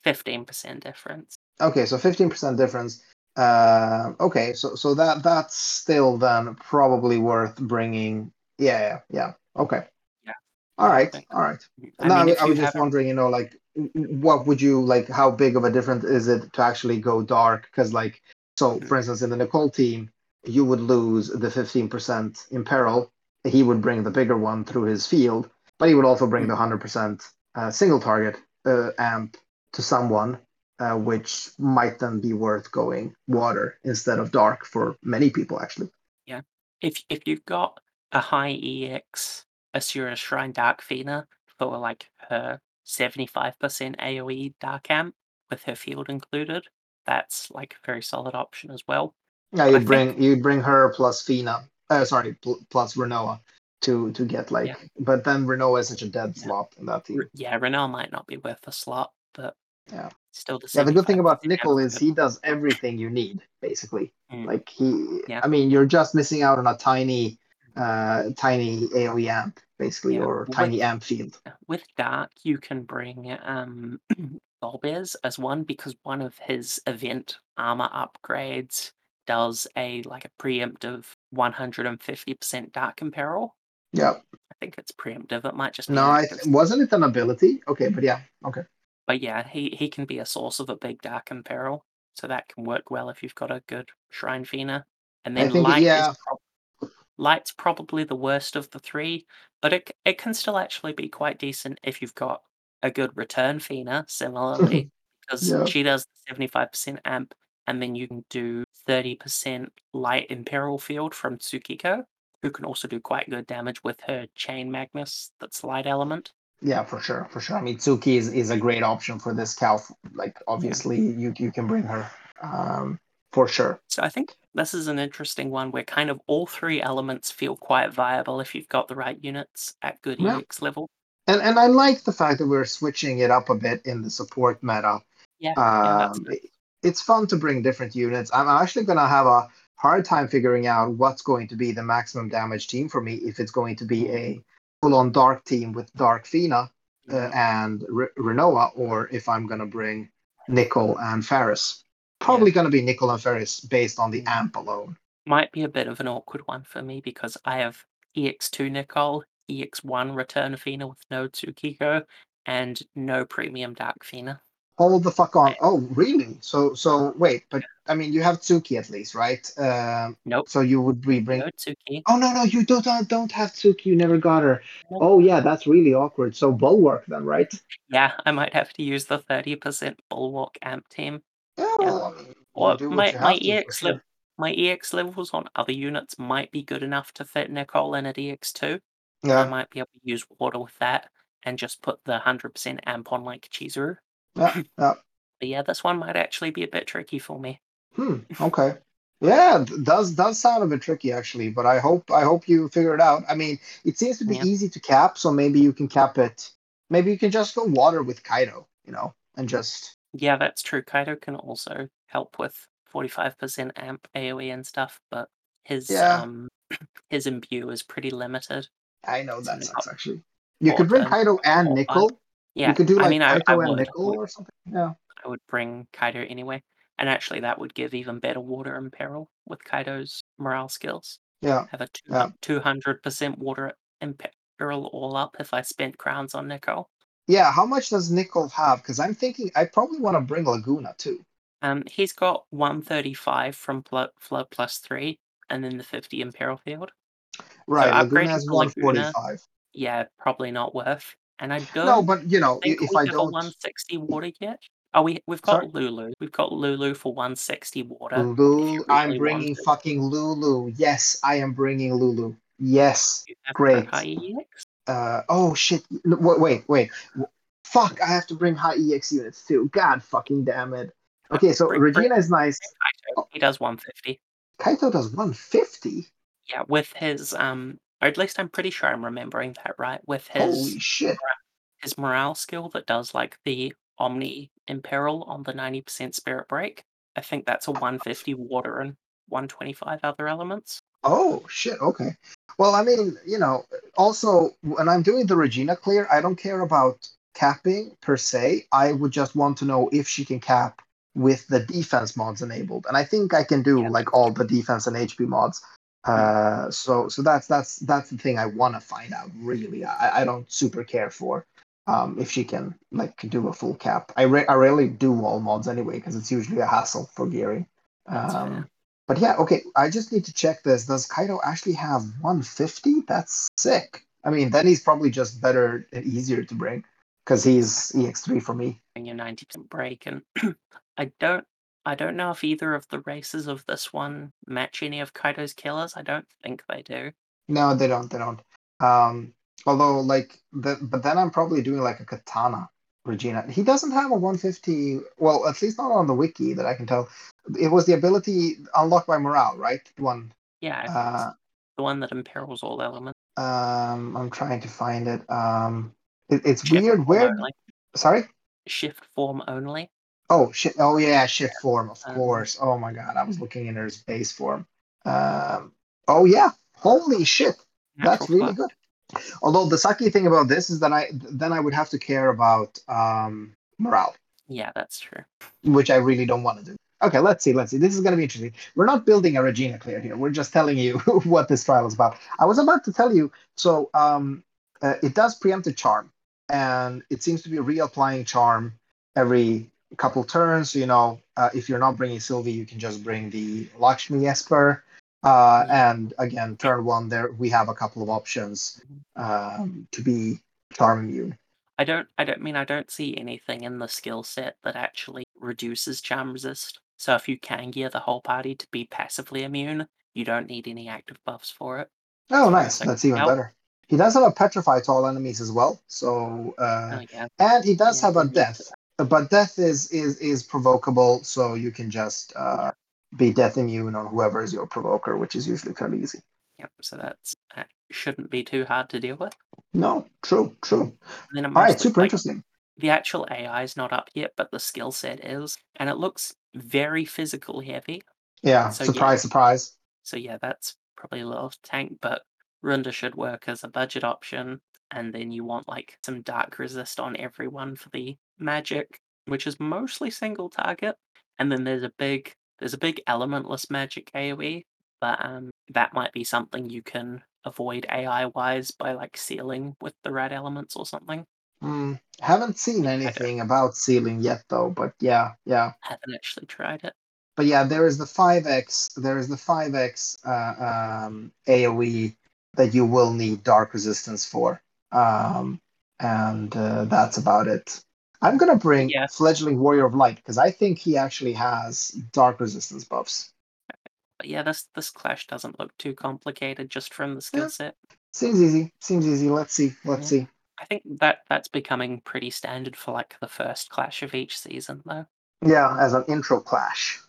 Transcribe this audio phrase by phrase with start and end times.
[0.04, 1.38] 15% difference.
[1.60, 3.02] Okay, so fifteen percent difference.
[3.36, 8.32] Uh, okay, so so that that's still then probably worth bringing.
[8.58, 9.32] Yeah, yeah, yeah.
[9.56, 9.82] Okay.
[10.24, 10.32] Yeah.
[10.78, 11.14] All right.
[11.30, 11.62] All right.
[11.98, 13.56] I no, I, mean, if I was just wondering, you know, like
[13.94, 15.08] what would you like?
[15.08, 17.68] How big of a difference is it to actually go dark?
[17.70, 18.22] Because, like,
[18.56, 20.10] so for instance, in the Nichol team,
[20.44, 23.12] you would lose the fifteen percent imperil.
[23.44, 25.48] He would bring the bigger one through his field,
[25.78, 27.24] but he would also bring the hundred percent
[27.54, 29.36] uh, single target uh, amp
[29.72, 30.38] to someone,
[30.78, 35.90] uh, which might then be worth going water instead of dark for many people, actually.
[36.26, 36.42] Yeah.
[36.80, 37.80] If if you've got
[38.12, 41.26] a high EX Asura Shrine Dark Fina
[41.58, 43.54] for like her 75%
[43.96, 45.14] AoE Dark Amp
[45.50, 46.64] with her field included,
[47.06, 49.14] that's like a very solid option as well.
[49.52, 51.68] Yeah, you'd think- bring you'd bring her plus Fina.
[51.90, 53.40] Uh, sorry, pl- plus Rinoa
[53.82, 54.66] to to get like.
[54.68, 54.76] Yeah.
[54.98, 56.42] But then Rinoa is such a dead Yeah.
[56.42, 57.22] slot in that team.
[57.34, 59.54] Yeah, Rinoa might not be worth a slot, but
[59.92, 60.10] Yeah.
[60.32, 60.80] still the same.
[60.80, 64.12] Yeah, the good thing about 75% Nichol is he does everything you need basically.
[64.32, 64.46] Mm.
[64.46, 65.40] Like he, Yeah.
[65.42, 67.38] I mean, you're just missing out on a tiny,
[67.76, 71.40] uh, tiny AOE amp basically, Yeah, or with- tiny amp field.
[71.68, 74.00] with Dark, you can bring um
[74.62, 78.90] Golbez as one because one of his event armor upgrades
[79.26, 83.54] does a like a preemptive 150% Dark Imperil.
[83.92, 84.12] Yeah.
[84.12, 85.44] I think it's preemptive.
[85.44, 87.60] It might just be No, I th- wasn't it an ability?
[87.68, 88.62] Okay, but yeah, okay.
[89.06, 92.48] But yeah, he, he can be a source of a big dark imperil, so that
[92.48, 94.84] can work well if you've got a good shrine fina.
[95.24, 96.10] And then think light yeah.
[96.10, 99.26] is prob- light's probably the worst of the three,
[99.62, 102.42] but it it can still actually be quite decent if you've got
[102.82, 104.04] a good return fina.
[104.08, 104.90] Similarly,
[105.22, 105.64] because Yeah.
[105.64, 107.34] she does seventy five percent amp,
[107.66, 112.02] and then you can do thirty percent light imperil field from Tsukiko,
[112.42, 115.30] who can also do quite good damage with her chain Magnus.
[115.38, 116.32] That's light element.
[116.60, 117.56] Yeah, for sure, for sure.
[117.56, 119.80] I mean, Tsuki is, is a great option for this cow.
[120.12, 122.10] Like, obviously, you you can bring her,
[122.42, 122.98] um,
[123.32, 123.78] for sure.
[123.88, 127.54] So I think this is an interesting one where kind of all three elements feel
[127.54, 130.38] quite viable if you've got the right units at good Yeah.
[130.38, 130.88] EX level.
[131.28, 134.10] And and I like the fact that we're switching it up a bit in the
[134.10, 134.98] support meta.
[135.38, 136.40] Yeah, yeah, Um, good.
[136.82, 138.30] It- it's fun to bring different units.
[138.32, 142.28] I'm actually gonna have a hard time figuring out what's going to be the maximum
[142.28, 144.42] damage team for me if it's going to be a
[144.82, 146.70] full-on dark team with Dark Fina
[147.10, 150.10] uh, and Re- Rinoa, or if I'm gonna bring
[150.48, 151.84] Nichol and Faris.
[152.20, 154.28] Probably gonna be Nichol and Faris based on the Mm.
[154.28, 154.96] amp alone.
[155.26, 157.84] Might be a bit of an awkward one for me because I have
[158.16, 162.04] EX2 Nichol, EX1 Return Athena with no Tsukiko
[162.46, 164.40] and no Premium Dark Athena.
[164.78, 165.54] Hold the fuck on.
[165.60, 166.36] Oh, really?
[166.40, 169.44] So, so wait, but I mean, you have Tsuki at least, right?
[169.58, 171.40] Um, Nope, so you would be bring.
[171.40, 172.02] no Tsuki.
[172.06, 173.86] Oh no, no, you don't don't- don't have Tsuki.
[173.86, 174.62] You never got her.
[174.90, 175.00] Nope.
[175.02, 176.36] Oh yeah, that's really awkward.
[176.36, 177.52] So Bulwark then, right?
[177.90, 181.22] Yeah, I might have to use the 30% Bulwark amp team.
[181.56, 184.02] Yeah, well, I mean, you Or do what my, my have to, for EX sure.
[184.36, 188.14] my EX levels on other units might be good enough to fit Nichol in at
[188.16, 188.78] EX2.
[189.24, 189.40] Yeah.
[189.40, 191.10] I might be able to use water with that
[191.42, 193.96] and just put the 100% amp on like Chizuru.
[194.38, 194.94] Yeah, yeah.
[195.40, 197.60] But yeah, this one might actually be a bit tricky for me.
[197.94, 198.18] Hmm.
[198.40, 198.76] Okay.
[199.20, 202.94] Yeah, does does sound a bit tricky actually, but I hope I hope you figure
[202.94, 203.24] it out.
[203.28, 204.44] I mean, it seems to be Yeah.
[204.44, 206.52] easy to cap, so maybe you can cap it.
[206.90, 210.82] Maybe you can just go water with Kaito, you know, and just Yeah, that's true.
[210.82, 215.28] Kaito can also help with 45% amp AoE and stuff, but
[215.64, 216.22] his Yeah.
[216.22, 216.48] um
[217.10, 218.68] his imbue is pretty limited.
[219.04, 220.22] I know that sucks actually.
[220.60, 222.20] You could bring Kaito and Nichol.
[222.58, 224.52] Yeah, You could do I mean, I, I and would, Nichol or something.
[224.66, 224.94] Yeah.
[225.24, 226.60] I would bring Kaito anyway,
[226.98, 231.20] and actually that would give even better water imperil with Kaito's morale skills.
[231.40, 231.66] Yeah.
[231.70, 234.16] Have a two hundred percent water in
[234.58, 236.90] peril all up if I spent crowns on Nichol.
[237.28, 237.52] Yeah.
[237.52, 238.82] How much does Nichol have?
[238.82, 241.24] Because I'm thinking I probably want to bring Laguna too.
[241.62, 246.22] Um, he's got one thirty five from Pl- flood plus three, and then the fifty
[246.22, 246.90] imperil field.
[247.68, 247.94] Right.
[248.02, 249.46] Laguna has to Laguna- 145.
[249.74, 251.14] Yeah, probably not worth.
[251.40, 253.96] And I don't No, but you know, think if we I have a don't 160
[253.98, 254.60] water yet.
[254.94, 255.68] Oh, we we've got Sorry?
[255.72, 256.12] Lulu.
[256.18, 258.16] We've got Lulu for 160 water.
[258.16, 260.72] if Lulu, you I'm really bringing fucking Lulu.
[260.76, 262.34] Yes, I am bringing Lulu.
[262.58, 263.24] Yes.
[263.28, 263.86] You have great.
[263.86, 264.64] High EX?
[264.86, 265.84] Uh, oh shit.
[266.04, 266.90] No, Wait, wait, wait.
[267.64, 269.68] Fuck, I have to bring high EX units too.
[269.72, 270.90] God fucking damn it.
[271.30, 272.58] Okay, so Bring- bring- Regina is nice.
[272.58, 273.26] Kaito.
[273.30, 274.18] He does 150.
[274.58, 276.06] Kaito does 150.
[276.48, 280.00] Yeah, with his um, or at least I'm pretty sure I'm remembering that right.
[280.06, 281.16] With his Holy shit.
[281.82, 286.82] his morale skill that does like the Omni Imperil on the 90% Spirit Break.
[287.16, 288.94] I think that's a 150 water and
[289.28, 290.78] 125 other elements.
[291.04, 291.80] Oh shit.
[291.80, 292.14] Okay.
[292.58, 293.64] Well, I mean, you know,
[293.96, 298.66] also when I'm doing the Regina clear, I don't care about capping per se.
[298.72, 300.80] I would just want to know if she can cap
[301.14, 303.88] with the defense mods enabled, and I think I can do Yeah.
[303.90, 305.60] like all the defense and HP mods.
[306.04, 309.30] Uh, so so that's that's that's the thing I want to find out.
[309.36, 311.44] Really, I, I don't super care for
[311.86, 314.12] um, if she can like do a full cap.
[314.16, 317.66] I re- I rarely do all mods anyway because it's usually a hassle for gearing.
[318.06, 318.68] Um,
[319.06, 319.62] but yeah, okay.
[319.74, 320.86] I just need to check this.
[320.86, 323.02] Does Kaito actually have 150?
[323.08, 324.04] That's sick.
[324.24, 326.84] I mean, then he's probably just better and easier to bring
[327.24, 328.80] because he's EX3 for me.
[328.96, 330.22] and your 90% break and
[330.98, 331.46] I don't
[331.88, 335.54] I don't know if either of the races of this one match any of Kaito's
[335.54, 335.94] killers.
[335.96, 337.12] I don't think they do.
[337.48, 338.10] No, they don't.
[338.10, 338.40] They don't.
[338.78, 339.32] Um,
[339.64, 342.68] although, like, the, but then I'm probably doing like a katana
[343.06, 343.50] Regina.
[343.50, 344.98] He doesn't have a 150.
[345.16, 347.08] Well, at least not on the wiki that I can tell.
[347.58, 349.80] It was the ability unlocked by morale, right?
[349.96, 350.30] One.
[350.60, 351.30] Yeah, Uh,
[351.78, 353.18] the one that imperils all elements.
[353.38, 355.22] um, I'm trying to find it.
[355.30, 355.94] Um,
[356.28, 357.06] it, it's Shift weird.
[357.06, 357.30] Where?
[357.30, 357.52] only.
[357.96, 358.24] Sorry.
[358.66, 359.90] Shift form only.
[360.30, 360.74] Oh shit!
[360.78, 362.58] Oh yeah, shift form, of Um, course.
[362.60, 364.66] Oh my god, I was looking in her base form.
[365.04, 365.72] Um.
[366.06, 366.50] Oh yeah.
[366.74, 367.56] Holy shit,
[367.96, 368.70] that's really good.
[369.42, 372.28] Although the sucky thing about this is that I then I would have to care
[372.28, 374.14] about um morale,
[374.48, 375.24] Yeah, that's true.
[375.64, 376.76] which I really don't want to do.
[377.02, 377.52] Okay, let's see.
[377.52, 377.78] Let's see.
[377.78, 378.52] This is going to be interesting.
[378.76, 380.16] We're not building a Regina clear here.
[380.16, 382.16] We're just telling you what this trial is about.
[382.38, 383.30] I was about to tell you.
[383.56, 384.42] So um,
[384.82, 386.12] uh, it does preemptive charm,
[386.48, 388.74] and it seems to be reapplying charm
[389.16, 390.74] every couple turns.
[390.74, 394.84] You know, uh, if you're not bringing Sylvie, you can just bring the Lakshmi Esper.
[395.22, 398.80] Uh, and again, turn one there we have a couple of options
[399.16, 400.38] um, to be
[400.72, 401.36] charm immune.
[401.78, 405.24] I don't I don't mean I don't see anything in the skill set that actually
[405.40, 406.80] reduces charm resist.
[406.96, 410.66] So if you can gear the whole party to be passively immune, you don't need
[410.66, 411.88] any active buffs for it.
[412.30, 412.78] Oh, So nice.
[412.78, 413.54] That's even better.
[413.86, 415.80] He does have a petrify to all enemies as well.
[415.86, 417.26] So uh, Oh yeah.
[417.38, 418.72] and he does Yeah, have a death
[419.04, 422.70] but death is is is provocable so you can just uh
[423.16, 426.20] be death immune on whoever is your provoker which is usually fairly easy
[426.58, 429.34] Yep, so that's that shouldn't be too hard to deal with.
[429.74, 430.92] no true true
[431.30, 432.42] And then it all right super like, interesting
[432.78, 436.34] the actual AI is not up yet, but the skill set is, and it looks
[436.54, 438.02] very physical heavy.
[438.42, 439.72] yeah So, surprise surprise
[440.04, 442.22] So yeah, that's probably a little tank, but
[442.64, 444.60] Runda should work as a budget option.
[444.90, 449.60] And then you want like some dark resist on everyone for the magic, which is
[449.60, 450.96] mostly single target.
[451.38, 454.64] And then there's a big there's a big elementless magic AoE
[455.00, 459.94] but um, that might be something you can avoid AI wise by like sealing with
[460.04, 461.24] the red elements or something.
[461.60, 461.94] Hmm.
[462.20, 464.70] haven't seen anything about sealing yet, though.
[464.70, 465.72] But yeah, yeah.
[465.80, 466.92] Haven't actually tried it.
[467.36, 469.00] But yeah, there is the 5x.
[469.00, 472.16] There is the 5x uh, um, AOE
[472.54, 474.60] that you will need dark resistance for,
[474.92, 475.60] um,
[476.00, 477.82] and uh, that's about it.
[478.20, 479.06] I'm gonna bring Yeah.
[479.06, 483.32] fledgling warrior of light because I think he actually has dark resistance buffs.
[484.18, 487.48] But yeah, this this clash doesn't look too complicated just from the skill Yeah.
[487.48, 487.76] set.
[488.12, 488.72] Seems easy.
[488.80, 489.28] Seems easy.
[489.28, 489.74] Let's see.
[489.84, 490.26] Let's see.
[490.58, 494.82] I think that that's becoming pretty standard for like the first clash of each season,
[494.84, 495.06] though.
[495.46, 497.00] Yeah, as an intro clash.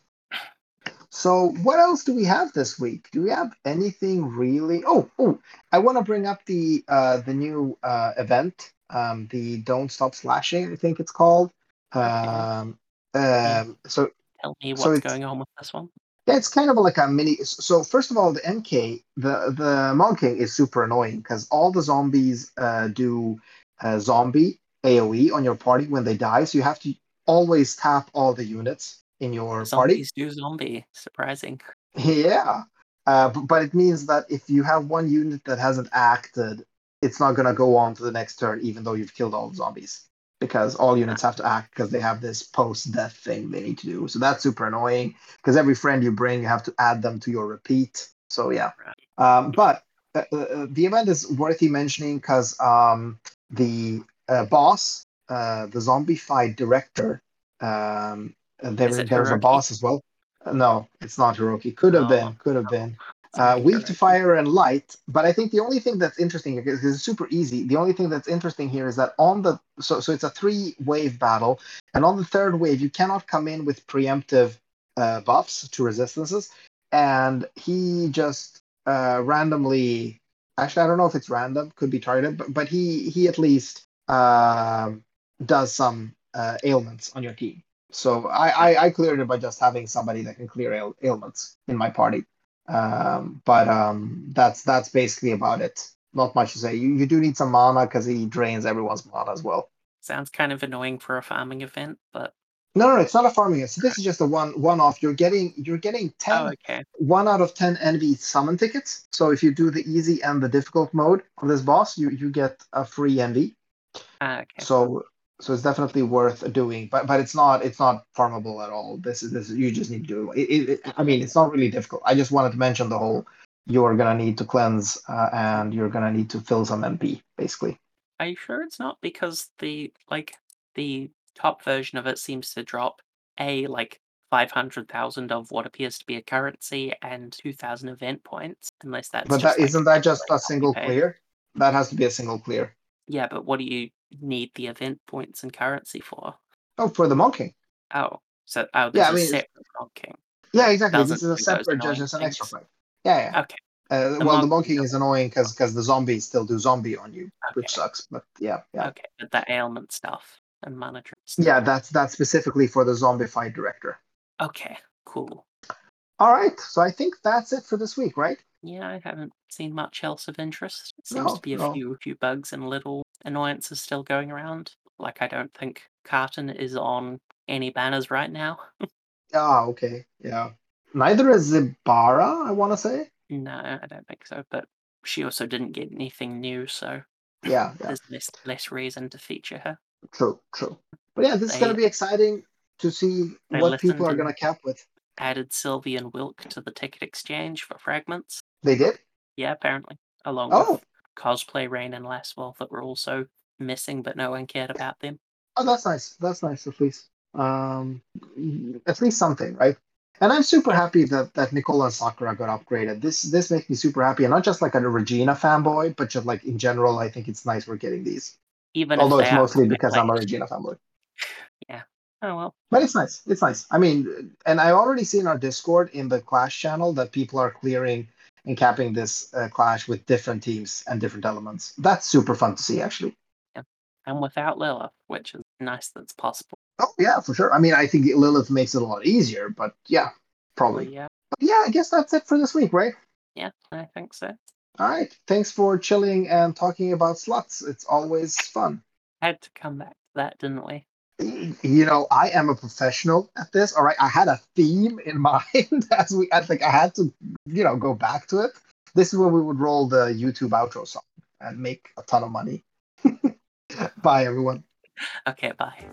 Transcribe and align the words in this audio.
So 1.11 1.49
what 1.63 1.79
else 1.79 2.03
do 2.03 2.13
we 2.15 2.25
have 2.25 2.53
this 2.53 2.79
week? 2.79 3.09
Do 3.11 3.23
we 3.23 3.29
have 3.31 3.53
anything 3.65 4.25
really? 4.25 4.83
Oh, 4.85 5.09
oh, 5.17 5.39
I 5.71 5.79
want 5.79 5.97
to 5.97 6.03
bring 6.03 6.27
up 6.27 6.45
the 6.45 6.83
uh 6.87 7.17
the 7.17 7.33
new 7.33 7.77
uh 7.83 8.13
event, 8.17 8.71
um 8.89 9.27
the 9.31 9.57
Don't 9.57 9.91
Stop 9.91 10.13
Slashing, 10.15 10.71
I 10.71 10.75
think 10.75 10.99
it's 10.99 11.11
called. 11.11 11.51
Um 11.93 12.77
um 13.15 13.77
so 13.87 14.11
Tell 14.41 14.55
me 14.63 14.73
what's 14.73 14.85
it's- 14.85 15.01
going 15.03 15.23
on 15.23 15.39
with 15.39 15.47
this 15.57 15.73
one. 15.73 15.89
yeah, 16.27 16.37
it's 16.37 16.47
kind 16.47 16.69
of 16.69 16.77
like 16.77 16.97
a 16.97 17.07
mini. 17.07 17.37
So 17.43 17.83
first 17.83 18.11
of 18.11 18.17
all, 18.17 18.31
the 18.33 18.41
MK, 18.41 19.03
the 19.17 19.53
the 19.57 19.93
Monking 19.95 20.37
is 20.37 20.53
super 20.55 20.83
annoying 20.83 21.17
because 21.17 21.47
all 21.49 21.71
the 21.71 21.81
zombies 21.81 22.51
uh, 22.57 22.87
do 22.89 23.39
uh, 23.81 23.97
zombie 23.99 24.59
AOE 24.83 25.31
on 25.33 25.43
your 25.43 25.55
party 25.55 25.87
when 25.87 26.03
they 26.03 26.15
die. 26.17 26.43
So 26.43 26.57
you 26.59 26.63
have 26.63 26.79
to 26.81 26.93
always 27.25 27.75
tap 27.75 28.09
all 28.13 28.33
the 28.33 28.45
units 28.45 29.01
in 29.19 29.33
your 29.33 29.65
party. 29.65 29.93
Zombies 29.93 30.11
do 30.11 30.29
zombie. 30.29 30.85
Surprising. 30.93 31.59
Yeah, 31.97 32.63
uh, 33.07 33.29
b- 33.29 33.41
but 33.47 33.63
it 33.63 33.73
means 33.73 34.05
that 34.05 34.25
if 34.29 34.49
you 34.49 34.63
have 34.63 34.85
one 34.85 35.09
unit 35.09 35.43
that 35.45 35.59
hasn't 35.59 35.89
acted, 35.91 36.63
it's 37.01 37.19
not 37.19 37.33
gonna 37.33 37.53
go 37.53 37.75
on 37.75 37.95
to 37.95 38.03
the 38.03 38.11
next 38.11 38.35
turn, 38.37 38.59
even 38.61 38.83
though 38.83 38.93
you've 38.93 39.13
killed 39.15 39.33
all 39.33 39.49
the 39.49 39.55
zombies, 39.55 40.05
because 40.39 40.75
all 40.75 40.95
units 40.97 41.23
have 41.23 41.35
to 41.37 41.45
act 41.45 41.71
because 41.71 41.89
they 41.89 41.99
have 41.99 42.21
this 42.21 42.43
post-death 42.43 43.13
thing 43.13 43.49
they 43.49 43.61
need 43.61 43.79
to 43.79 43.87
do. 43.87 44.07
So 44.07 44.19
that's 44.19 44.43
super 44.43 44.67
annoying. 44.67 45.15
Because 45.37 45.57
every 45.57 45.75
friend 45.75 46.03
you 46.03 46.11
bring, 46.11 46.41
you 46.41 46.47
have 46.47 46.63
to 46.63 46.73
add 46.77 47.01
them 47.01 47.19
to 47.21 47.31
your 47.31 47.47
repeat. 47.47 48.07
So 48.29 48.51
yeah, 48.51 48.71
um, 49.17 49.51
but 49.51 49.83
uh, 50.15 50.23
uh, 50.31 50.67
the 50.69 50.85
event 50.85 51.09
is 51.09 51.29
worthy 51.31 51.67
mentioning 51.69 52.17
because 52.19 52.57
um, 52.59 53.19
the 53.49 54.01
uh, 54.27 54.45
boss, 54.45 55.05
uh, 55.27 55.65
the 55.67 55.81
zombie 55.81 56.15
fight 56.15 56.55
director, 56.55 57.21
um, 57.61 58.35
there, 58.61 58.99
it 58.99 59.09
there's 59.09 59.31
a 59.31 59.37
boss 59.37 59.71
as 59.71 59.81
well. 59.81 60.01
No, 60.51 60.87
it's 61.01 61.17
not 61.17 61.35
Hiroki. 61.35 61.75
Could 61.75 61.93
have 61.93 62.05
Oh. 62.05 62.07
been. 62.07 62.33
Could 62.35 62.55
have 62.55 62.67
been. 62.67 62.97
Uh, 63.37 63.59
weak 63.63 63.85
to 63.85 63.93
fire 63.93 64.33
and 64.35 64.47
light, 64.47 64.95
but 65.07 65.23
I 65.23 65.31
think 65.31 65.51
the 65.51 65.59
only 65.59 65.79
thing 65.79 65.99
that's 65.99 66.17
interesting 66.17 66.57
is 66.57 66.83
it's 66.83 67.03
super 67.03 67.27
easy. 67.29 67.63
The 67.63 67.75
only 67.75 67.93
thing 67.93 68.09
that's 68.09 68.27
interesting 68.27 68.69
here 68.69 68.87
is 68.87 68.95
that 68.95 69.13
on 69.19 69.43
the 69.43 69.59
so 69.79 69.99
so 69.99 70.11
it's 70.11 70.23
a 70.23 70.31
three 70.31 70.75
wave 70.83 71.19
battle, 71.19 71.59
and 71.93 72.03
on 72.03 72.17
the 72.17 72.25
third 72.25 72.59
wave 72.59 72.81
you 72.81 72.89
cannot 72.89 73.27
come 73.27 73.47
in 73.47 73.65
with 73.65 73.85
preemptive 73.85 74.57
uh, 74.97 75.21
buffs 75.21 75.67
to 75.67 75.83
resistances, 75.83 76.49
and 76.91 77.47
he 77.55 78.09
just 78.09 78.61
uh, 78.87 79.21
randomly. 79.23 80.19
Actually, 80.57 80.83
I 80.83 80.87
don't 80.87 80.97
know 80.97 81.05
if 81.05 81.15
it's 81.15 81.29
random, 81.29 81.71
could 81.75 81.91
be 81.91 81.99
targeted, 81.99 82.35
but 82.35 82.51
but 82.51 82.67
he 82.67 83.11
he 83.11 83.27
at 83.27 83.37
least 83.37 83.83
um, 84.07 85.03
does 85.45 85.71
some 85.71 86.15
uh, 86.33 86.57
ailments 86.63 87.11
on 87.15 87.21
your 87.21 87.33
team. 87.33 87.61
So 87.91 88.27
I, 88.27 88.49
I 88.49 88.85
I 88.85 88.89
cleared 88.91 89.19
it 89.19 89.27
by 89.27 89.37
just 89.37 89.59
having 89.59 89.87
somebody 89.87 90.23
that 90.23 90.37
can 90.37 90.47
clear 90.47 90.73
ail- 90.73 90.95
ailments 91.01 91.57
in 91.67 91.77
my 91.77 91.89
party. 91.89 92.23
Um, 92.67 93.41
but 93.45 93.67
um, 93.67 94.25
that's 94.29 94.63
that's 94.63 94.89
basically 94.89 95.31
about 95.31 95.61
it. 95.61 95.89
Not 96.13 96.35
much 96.35 96.53
to 96.53 96.59
say. 96.59 96.75
You 96.75 96.93
you 96.93 97.05
do 97.05 97.19
need 97.19 97.37
some 97.37 97.51
mana 97.51 97.85
because 97.85 98.05
he 98.05 98.25
drains 98.25 98.65
everyone's 98.65 99.05
mana 99.05 99.31
as 99.31 99.43
well. 99.43 99.69
Sounds 100.01 100.29
kind 100.29 100.51
of 100.51 100.63
annoying 100.63 100.99
for 100.99 101.17
a 101.17 101.23
farming 101.23 101.61
event, 101.61 101.97
but 102.13 102.33
No, 102.75 102.87
no, 102.87 102.95
no, 102.95 103.01
it's 103.01 103.13
not 103.13 103.25
a 103.25 103.31
farming. 103.31 103.59
Event. 103.59 103.71
So 103.71 103.81
this 103.81 103.97
is 103.97 104.03
just 104.03 104.21
a 104.21 104.25
one 104.25 104.59
one 104.61 104.79
off. 104.79 105.01
You're 105.01 105.13
getting 105.13 105.53
you're 105.57 105.77
getting 105.77 106.13
10, 106.19 106.37
oh, 106.37 106.47
okay. 106.47 106.83
one 106.93 107.27
out 107.27 107.41
of 107.41 107.53
ten 107.53 107.75
NV 107.77 108.17
summon 108.19 108.57
tickets. 108.57 109.07
So 109.11 109.31
if 109.31 109.41
you 109.41 109.53
do 109.53 109.71
the 109.71 109.81
easy 109.81 110.21
and 110.21 110.41
the 110.41 110.49
difficult 110.49 110.93
mode 110.93 111.23
of 111.41 111.47
this 111.47 111.61
boss, 111.61 111.97
you 111.97 112.09
you 112.11 112.29
get 112.29 112.61
a 112.71 112.85
free 112.85 113.15
NV. 113.15 113.55
Ah, 114.21 114.41
okay. 114.41 114.63
So 114.63 115.05
so 115.41 115.53
it's 115.53 115.63
definitely 115.63 116.03
worth 116.03 116.51
doing. 116.51 116.87
But 116.91 117.07
but 117.07 117.19
it's 117.19 117.35
not 117.35 117.63
it's 117.63 117.79
not 117.79 118.05
farmable 118.15 118.63
at 118.63 118.69
all. 118.69 118.97
This 118.97 119.23
is 119.23 119.31
this 119.31 119.49
you 119.49 119.71
just 119.71 119.89
need 119.89 120.07
to 120.07 120.13
do 120.13 120.31
it. 120.31 120.39
It, 120.39 120.69
it. 120.69 120.93
I 120.97 121.03
mean, 121.03 121.21
it's 121.21 121.35
not 121.35 121.51
really 121.51 121.69
difficult. 121.69 122.01
I 122.05 122.15
just 122.15 122.31
wanted 122.31 122.51
to 122.51 122.57
mention 122.57 122.89
the 122.89 122.97
whole. 122.97 123.25
You're 123.65 123.95
gonna 123.95 124.17
need 124.17 124.37
to 124.39 124.45
cleanse 124.45 124.99
uh, 125.07 125.29
and 125.31 125.73
you're 125.73 125.89
gonna 125.89 126.11
need 126.11 126.29
to 126.31 126.41
fill 126.41 126.65
some 126.65 126.81
MP 126.81 127.21
basically. 127.37 127.77
Are 128.19 128.27
you 128.27 128.35
sure 128.35 128.63
it's 128.63 128.79
not 128.79 128.97
because 129.01 129.49
the 129.59 129.93
like 130.09 130.35
the 130.75 131.09
top 131.35 131.63
version 131.63 131.97
of 131.97 132.07
it 132.07 132.19
seems 132.19 132.53
to 132.53 132.63
drop 132.63 133.01
a 133.39 133.67
like 133.67 134.01
five 134.29 134.51
hundred 134.51 134.89
thousand 134.89 135.31
of 135.31 135.51
what 135.51 135.65
appears 135.65 135.97
to 135.99 136.05
be 136.05 136.15
a 136.15 136.21
currency 136.21 136.93
and 137.01 137.31
two 137.31 137.53
thousand 137.53 137.89
event 137.89 138.23
points, 138.23 138.69
unless 138.83 139.09
that's 139.09 139.29
but 139.29 139.41
that 139.41 139.59
isn't 139.59 139.85
that 139.85 140.03
just 140.03 140.23
a 140.31 140.39
single 140.39 140.73
clear? 140.73 141.17
That 141.55 141.73
has 141.73 141.89
to 141.89 141.95
be 141.95 142.05
a 142.05 142.11
single 142.11 142.39
clear. 142.39 142.75
Yeah, 143.07 143.27
but 143.29 143.45
what 143.45 143.59
do 143.59 143.65
you 143.65 143.89
need 144.21 144.51
the 144.55 144.67
event 144.67 144.99
points 145.07 145.43
and 145.43 145.53
currency 145.53 145.99
for? 145.99 146.35
Oh, 146.77 146.89
for 146.89 147.07
the 147.07 147.15
monking. 147.15 147.53
Oh, 147.93 148.19
so 148.45 148.67
oh, 148.73 148.91
Yeah, 148.93 149.09
I 149.09 149.13
mean, 149.13 149.27
separate 149.27 149.49
king. 149.95 150.15
Yeah, 150.53 150.69
exactly. 150.69 150.99
Doesn't 150.99 151.15
This 151.15 151.23
is 151.23 151.29
a 151.29 151.37
separate 151.37 151.81
judge. 151.81 151.99
It's 152.01 152.13
an 152.13 152.23
extra 152.23 152.45
fight. 152.45 152.65
Yeah, 153.03 153.31
yeah. 153.31 153.41
Okay, 153.41 153.57
Uh, 153.89 154.17
The 154.17 154.25
well, 154.25 154.41
the 154.41 154.47
monking 154.47 154.49
monking 154.77 154.83
is 154.83 154.93
annoying 154.93 155.29
because 155.29 155.53
because 155.53 155.73
the 155.73 155.83
zombies 155.83 156.25
still 156.25 156.45
do 156.45 156.57
zombie 156.57 156.97
on 156.97 157.13
you, 157.13 157.29
which 157.53 157.69
sucks. 157.69 158.07
But 158.09 158.23
yeah, 158.39 158.61
yeah, 158.73 158.89
okay. 158.89 159.03
But 159.19 159.31
the 159.31 159.51
ailment 159.51 159.91
stuff 159.91 160.39
and 160.63 160.77
mana 160.77 161.01
trips. 161.01 161.35
yeah. 161.37 161.59
That's 161.59 161.89
that's 161.89 162.13
specifically 162.13 162.67
for 162.67 162.83
the 162.83 162.95
zombie 162.95 163.27
fight 163.27 163.53
director. 163.53 163.99
Okay, 164.41 164.77
cool. 165.05 165.45
All 166.19 166.33
right, 166.33 166.59
so 166.59 166.81
I 166.81 166.91
think 166.91 167.15
that's 167.23 167.53
it 167.53 167.63
for 167.63 167.77
this 167.77 167.95
week, 167.95 168.17
right? 168.17 168.37
Yeah, 168.61 168.87
I 168.87 168.99
haven't 169.03 169.31
seen 169.49 169.73
much 169.73 170.03
else 170.03 170.27
of 170.27 170.37
interest. 170.39 170.93
It 170.97 171.07
seems 171.07 171.25
No, 171.25 171.35
to 171.35 171.41
be 171.41 171.53
a 171.53 171.57
no. 171.57 171.73
few 171.73 171.97
few 172.01 172.15
bugs 172.15 172.51
and 172.53 172.67
little 172.69 173.03
annoyances 173.25 173.81
still 173.81 174.03
going 174.03 174.31
around. 174.31 174.73
Like 174.97 175.21
I 175.21 175.27
don't 175.27 175.53
think 175.53 175.83
Carton 176.03 176.49
is 176.49 176.75
on 176.75 177.19
any 177.47 177.69
banners 177.69 178.11
right 178.11 178.31
now. 178.31 178.57
Ah, 179.31 179.65
okay, 179.65 180.07
yeah. 180.19 180.49
Neither 180.95 181.29
is 181.29 181.53
Zibara, 181.53 182.47
I 182.47 182.51
want 182.51 182.71
to 182.73 182.77
say. 182.77 183.11
no, 183.29 183.51
I 183.51 183.85
don't 183.87 184.07
think 184.07 184.25
so. 184.25 184.41
But 184.49 184.65
she 185.05 185.23
also 185.23 185.45
didn't 185.45 185.73
get 185.73 185.91
anything 185.91 186.39
new, 186.39 186.65
so 186.65 187.03
Yeah, 187.43 187.73
yeah. 187.79 187.87
there's 187.87 188.01
less 188.09 188.31
less 188.45 188.71
reason 188.71 189.07
to 189.11 189.19
feature 189.19 189.59
her. 189.59 189.77
True, 190.11 190.39
true. 190.55 190.75
But 191.15 191.25
yeah, 191.25 191.35
this 191.35 191.53
is 191.53 191.59
gonna 191.59 191.75
be 191.75 191.85
exciting 191.85 192.41
to 192.79 192.89
see 192.89 193.29
what 193.49 193.79
people 193.79 194.07
are 194.07 194.15
gonna 194.15 194.33
cap 194.33 194.61
with. 194.63 194.83
Added 195.19 195.51
Sylvie 195.53 195.97
and 195.97 196.13
Wilk 196.13 196.41
to 196.49 196.61
the 196.61 196.71
ticket 196.71 197.03
exchange 197.03 197.63
for 197.63 197.77
fragments. 197.77 198.39
They 198.63 198.75
did. 198.77 198.99
Yeah, 199.35 199.51
apparently. 199.51 199.97
Along 200.25 200.49
Oh. 200.53 200.73
with 200.73 200.85
cosplay 201.15 201.69
Rain 201.69 201.93
and 201.93 202.05
Lasswell 202.05 202.57
that 202.57 202.71
were 202.71 202.81
also 202.81 203.25
missing, 203.59 204.01
but 204.01 204.15
no 204.15 204.31
one 204.31 204.47
cared 204.47 204.71
about 204.71 204.99
them. 204.99 205.19
Oh, 205.57 205.65
that's 205.65 205.85
nice. 205.85 206.15
That's 206.15 206.41
nice, 206.41 206.65
at 206.67 206.79
least. 206.79 207.09
Um, 207.33 208.01
at 208.87 209.01
least 209.01 209.17
something, 209.17 209.55
right? 209.55 209.77
And 210.21 210.33
I'm 210.33 210.43
super 210.43 210.73
happy 210.73 211.03
that 211.05 211.33
that 211.35 211.53
Nichol 211.53 211.83
and 211.83 211.93
Sakura 211.93 212.35
got 212.35 212.49
upgraded. 212.49 213.01
This 213.01 213.21
this 213.21 213.51
makes 213.51 213.69
me 213.69 213.75
super 213.75 214.03
happy, 214.03 214.23
and 214.25 214.31
not 214.31 214.43
just 214.43 214.61
like 214.61 214.75
a 214.75 214.79
Regina 214.79 215.33
fanboy, 215.35 215.95
but 215.95 216.09
just 216.09 216.25
like 216.25 216.43
in 216.43 216.57
general, 216.57 216.99
I 216.99 217.09
think 217.09 217.27
it's 217.27 217.45
nice 217.45 217.67
we're 217.67 217.77
getting 217.77 218.03
these. 218.03 218.37
Even 218.73 218.99
Although 218.99 219.19
it's 219.19 219.31
mostly 219.31 219.67
because 219.67 219.95
I'm 219.95 220.09
a. 220.09 220.13
Regina 220.13 220.47
fanboy. 220.47 220.77
Oh 222.21 222.35
well. 222.35 222.53
But 222.69 222.83
it's 222.83 222.95
nice. 222.95 223.21
It's 223.27 223.41
nice. 223.41 223.65
I 223.71 223.77
mean, 223.77 224.31
and 224.45 224.59
I 224.59 224.71
already 224.71 225.03
see 225.03 225.19
in 225.19 225.27
our 225.27 225.37
Discord 225.37 225.89
in 225.93 226.09
the 226.09 226.21
Clash 226.21 226.59
channel 226.59 226.93
that 226.93 227.11
people 227.11 227.39
are 227.39 227.51
clearing 227.51 228.07
and 228.45 228.57
capping 228.57 228.93
this 228.93 229.33
uh, 229.33 229.47
Clash 229.49 229.87
with 229.87 230.05
different 230.05 230.43
teams 230.43 230.83
and 230.87 231.01
different 231.01 231.25
elements. 231.25 231.73
That's 231.77 232.07
super 232.07 232.35
fun 232.35 232.55
to 232.55 232.63
see, 232.63 232.81
actually. 232.81 233.15
And 234.05 234.21
without 234.21 234.57
Lilith, 234.57 234.91
which 235.05 235.35
is 235.35 235.43
nice 235.59 235.89
that's 235.89 236.13
possible. 236.13 236.57
Oh 236.79 236.91
yeah, 236.97 237.19
for 237.19 237.35
sure. 237.35 237.53
I 237.53 237.59
mean, 237.59 237.75
I 237.75 237.85
think 237.85 238.05
Lilith 238.07 238.49
makes 238.49 238.73
it 238.73 238.81
a 238.81 238.85
lot 238.85 239.05
easier, 239.05 239.49
but 239.49 239.75
yeah, 239.87 240.09
probably. 240.55 240.91
yeah, 240.91 241.07
But 241.29 241.47
yeah, 241.47 241.63
I 241.65 241.69
guess 241.69 241.89
that's 241.89 242.13
it 242.13 242.25
for 242.25 242.39
this 242.39 242.55
week, 242.55 242.73
right? 242.73 242.93
yeah, 243.35 243.51
I 243.71 243.85
think 243.93 244.15
so. 244.15 244.31
All 244.79 244.89
right. 244.89 245.15
Thanks 245.27 245.51
for 245.51 245.77
chilling 245.77 246.27
and 246.27 246.55
talking 246.55 246.93
about 246.93 247.17
sluts. 247.17 247.67
It's 247.67 247.85
always 247.85 248.35
fun. 248.35 248.81
Had 249.21 249.41
to 249.41 249.49
come 249.53 249.77
back 249.77 249.91
to 249.91 249.95
that, 250.15 250.39
didn't 250.39 250.65
we? 250.65 250.85
You 251.19 251.85
know, 251.85 252.07
I 252.11 252.29
am 252.29 252.49
a 252.49 252.55
professional 252.55 253.29
at 253.37 253.51
this. 253.51 253.73
All 253.73 253.83
right, 253.83 253.95
I 253.99 254.07
had 254.07 254.27
a 254.27 254.39
theme 254.55 254.99
in 255.05 255.19
mind 255.21 255.87
as 255.97 256.11
we. 256.11 256.29
I 256.31 256.41
think 256.41 256.63
I 256.63 256.69
had 256.69 256.95
to, 256.95 257.13
you 257.45 257.63
know, 257.63 257.75
go 257.75 257.93
back 257.93 258.27
to 258.27 258.39
it. 258.41 258.51
This 258.95 259.13
is 259.13 259.19
where 259.19 259.29
we 259.29 259.41
would 259.41 259.59
roll 259.59 259.87
the 259.87 260.07
YouTube 260.07 260.49
outro 260.49 260.87
song 260.87 261.03
and 261.41 261.59
make 261.59 261.89
a 261.97 262.03
ton 262.03 262.23
of 262.23 262.31
money. 262.31 262.63
bye, 264.01 264.25
everyone. 264.25 264.63
Okay, 265.27 265.51
bye. 265.57 265.85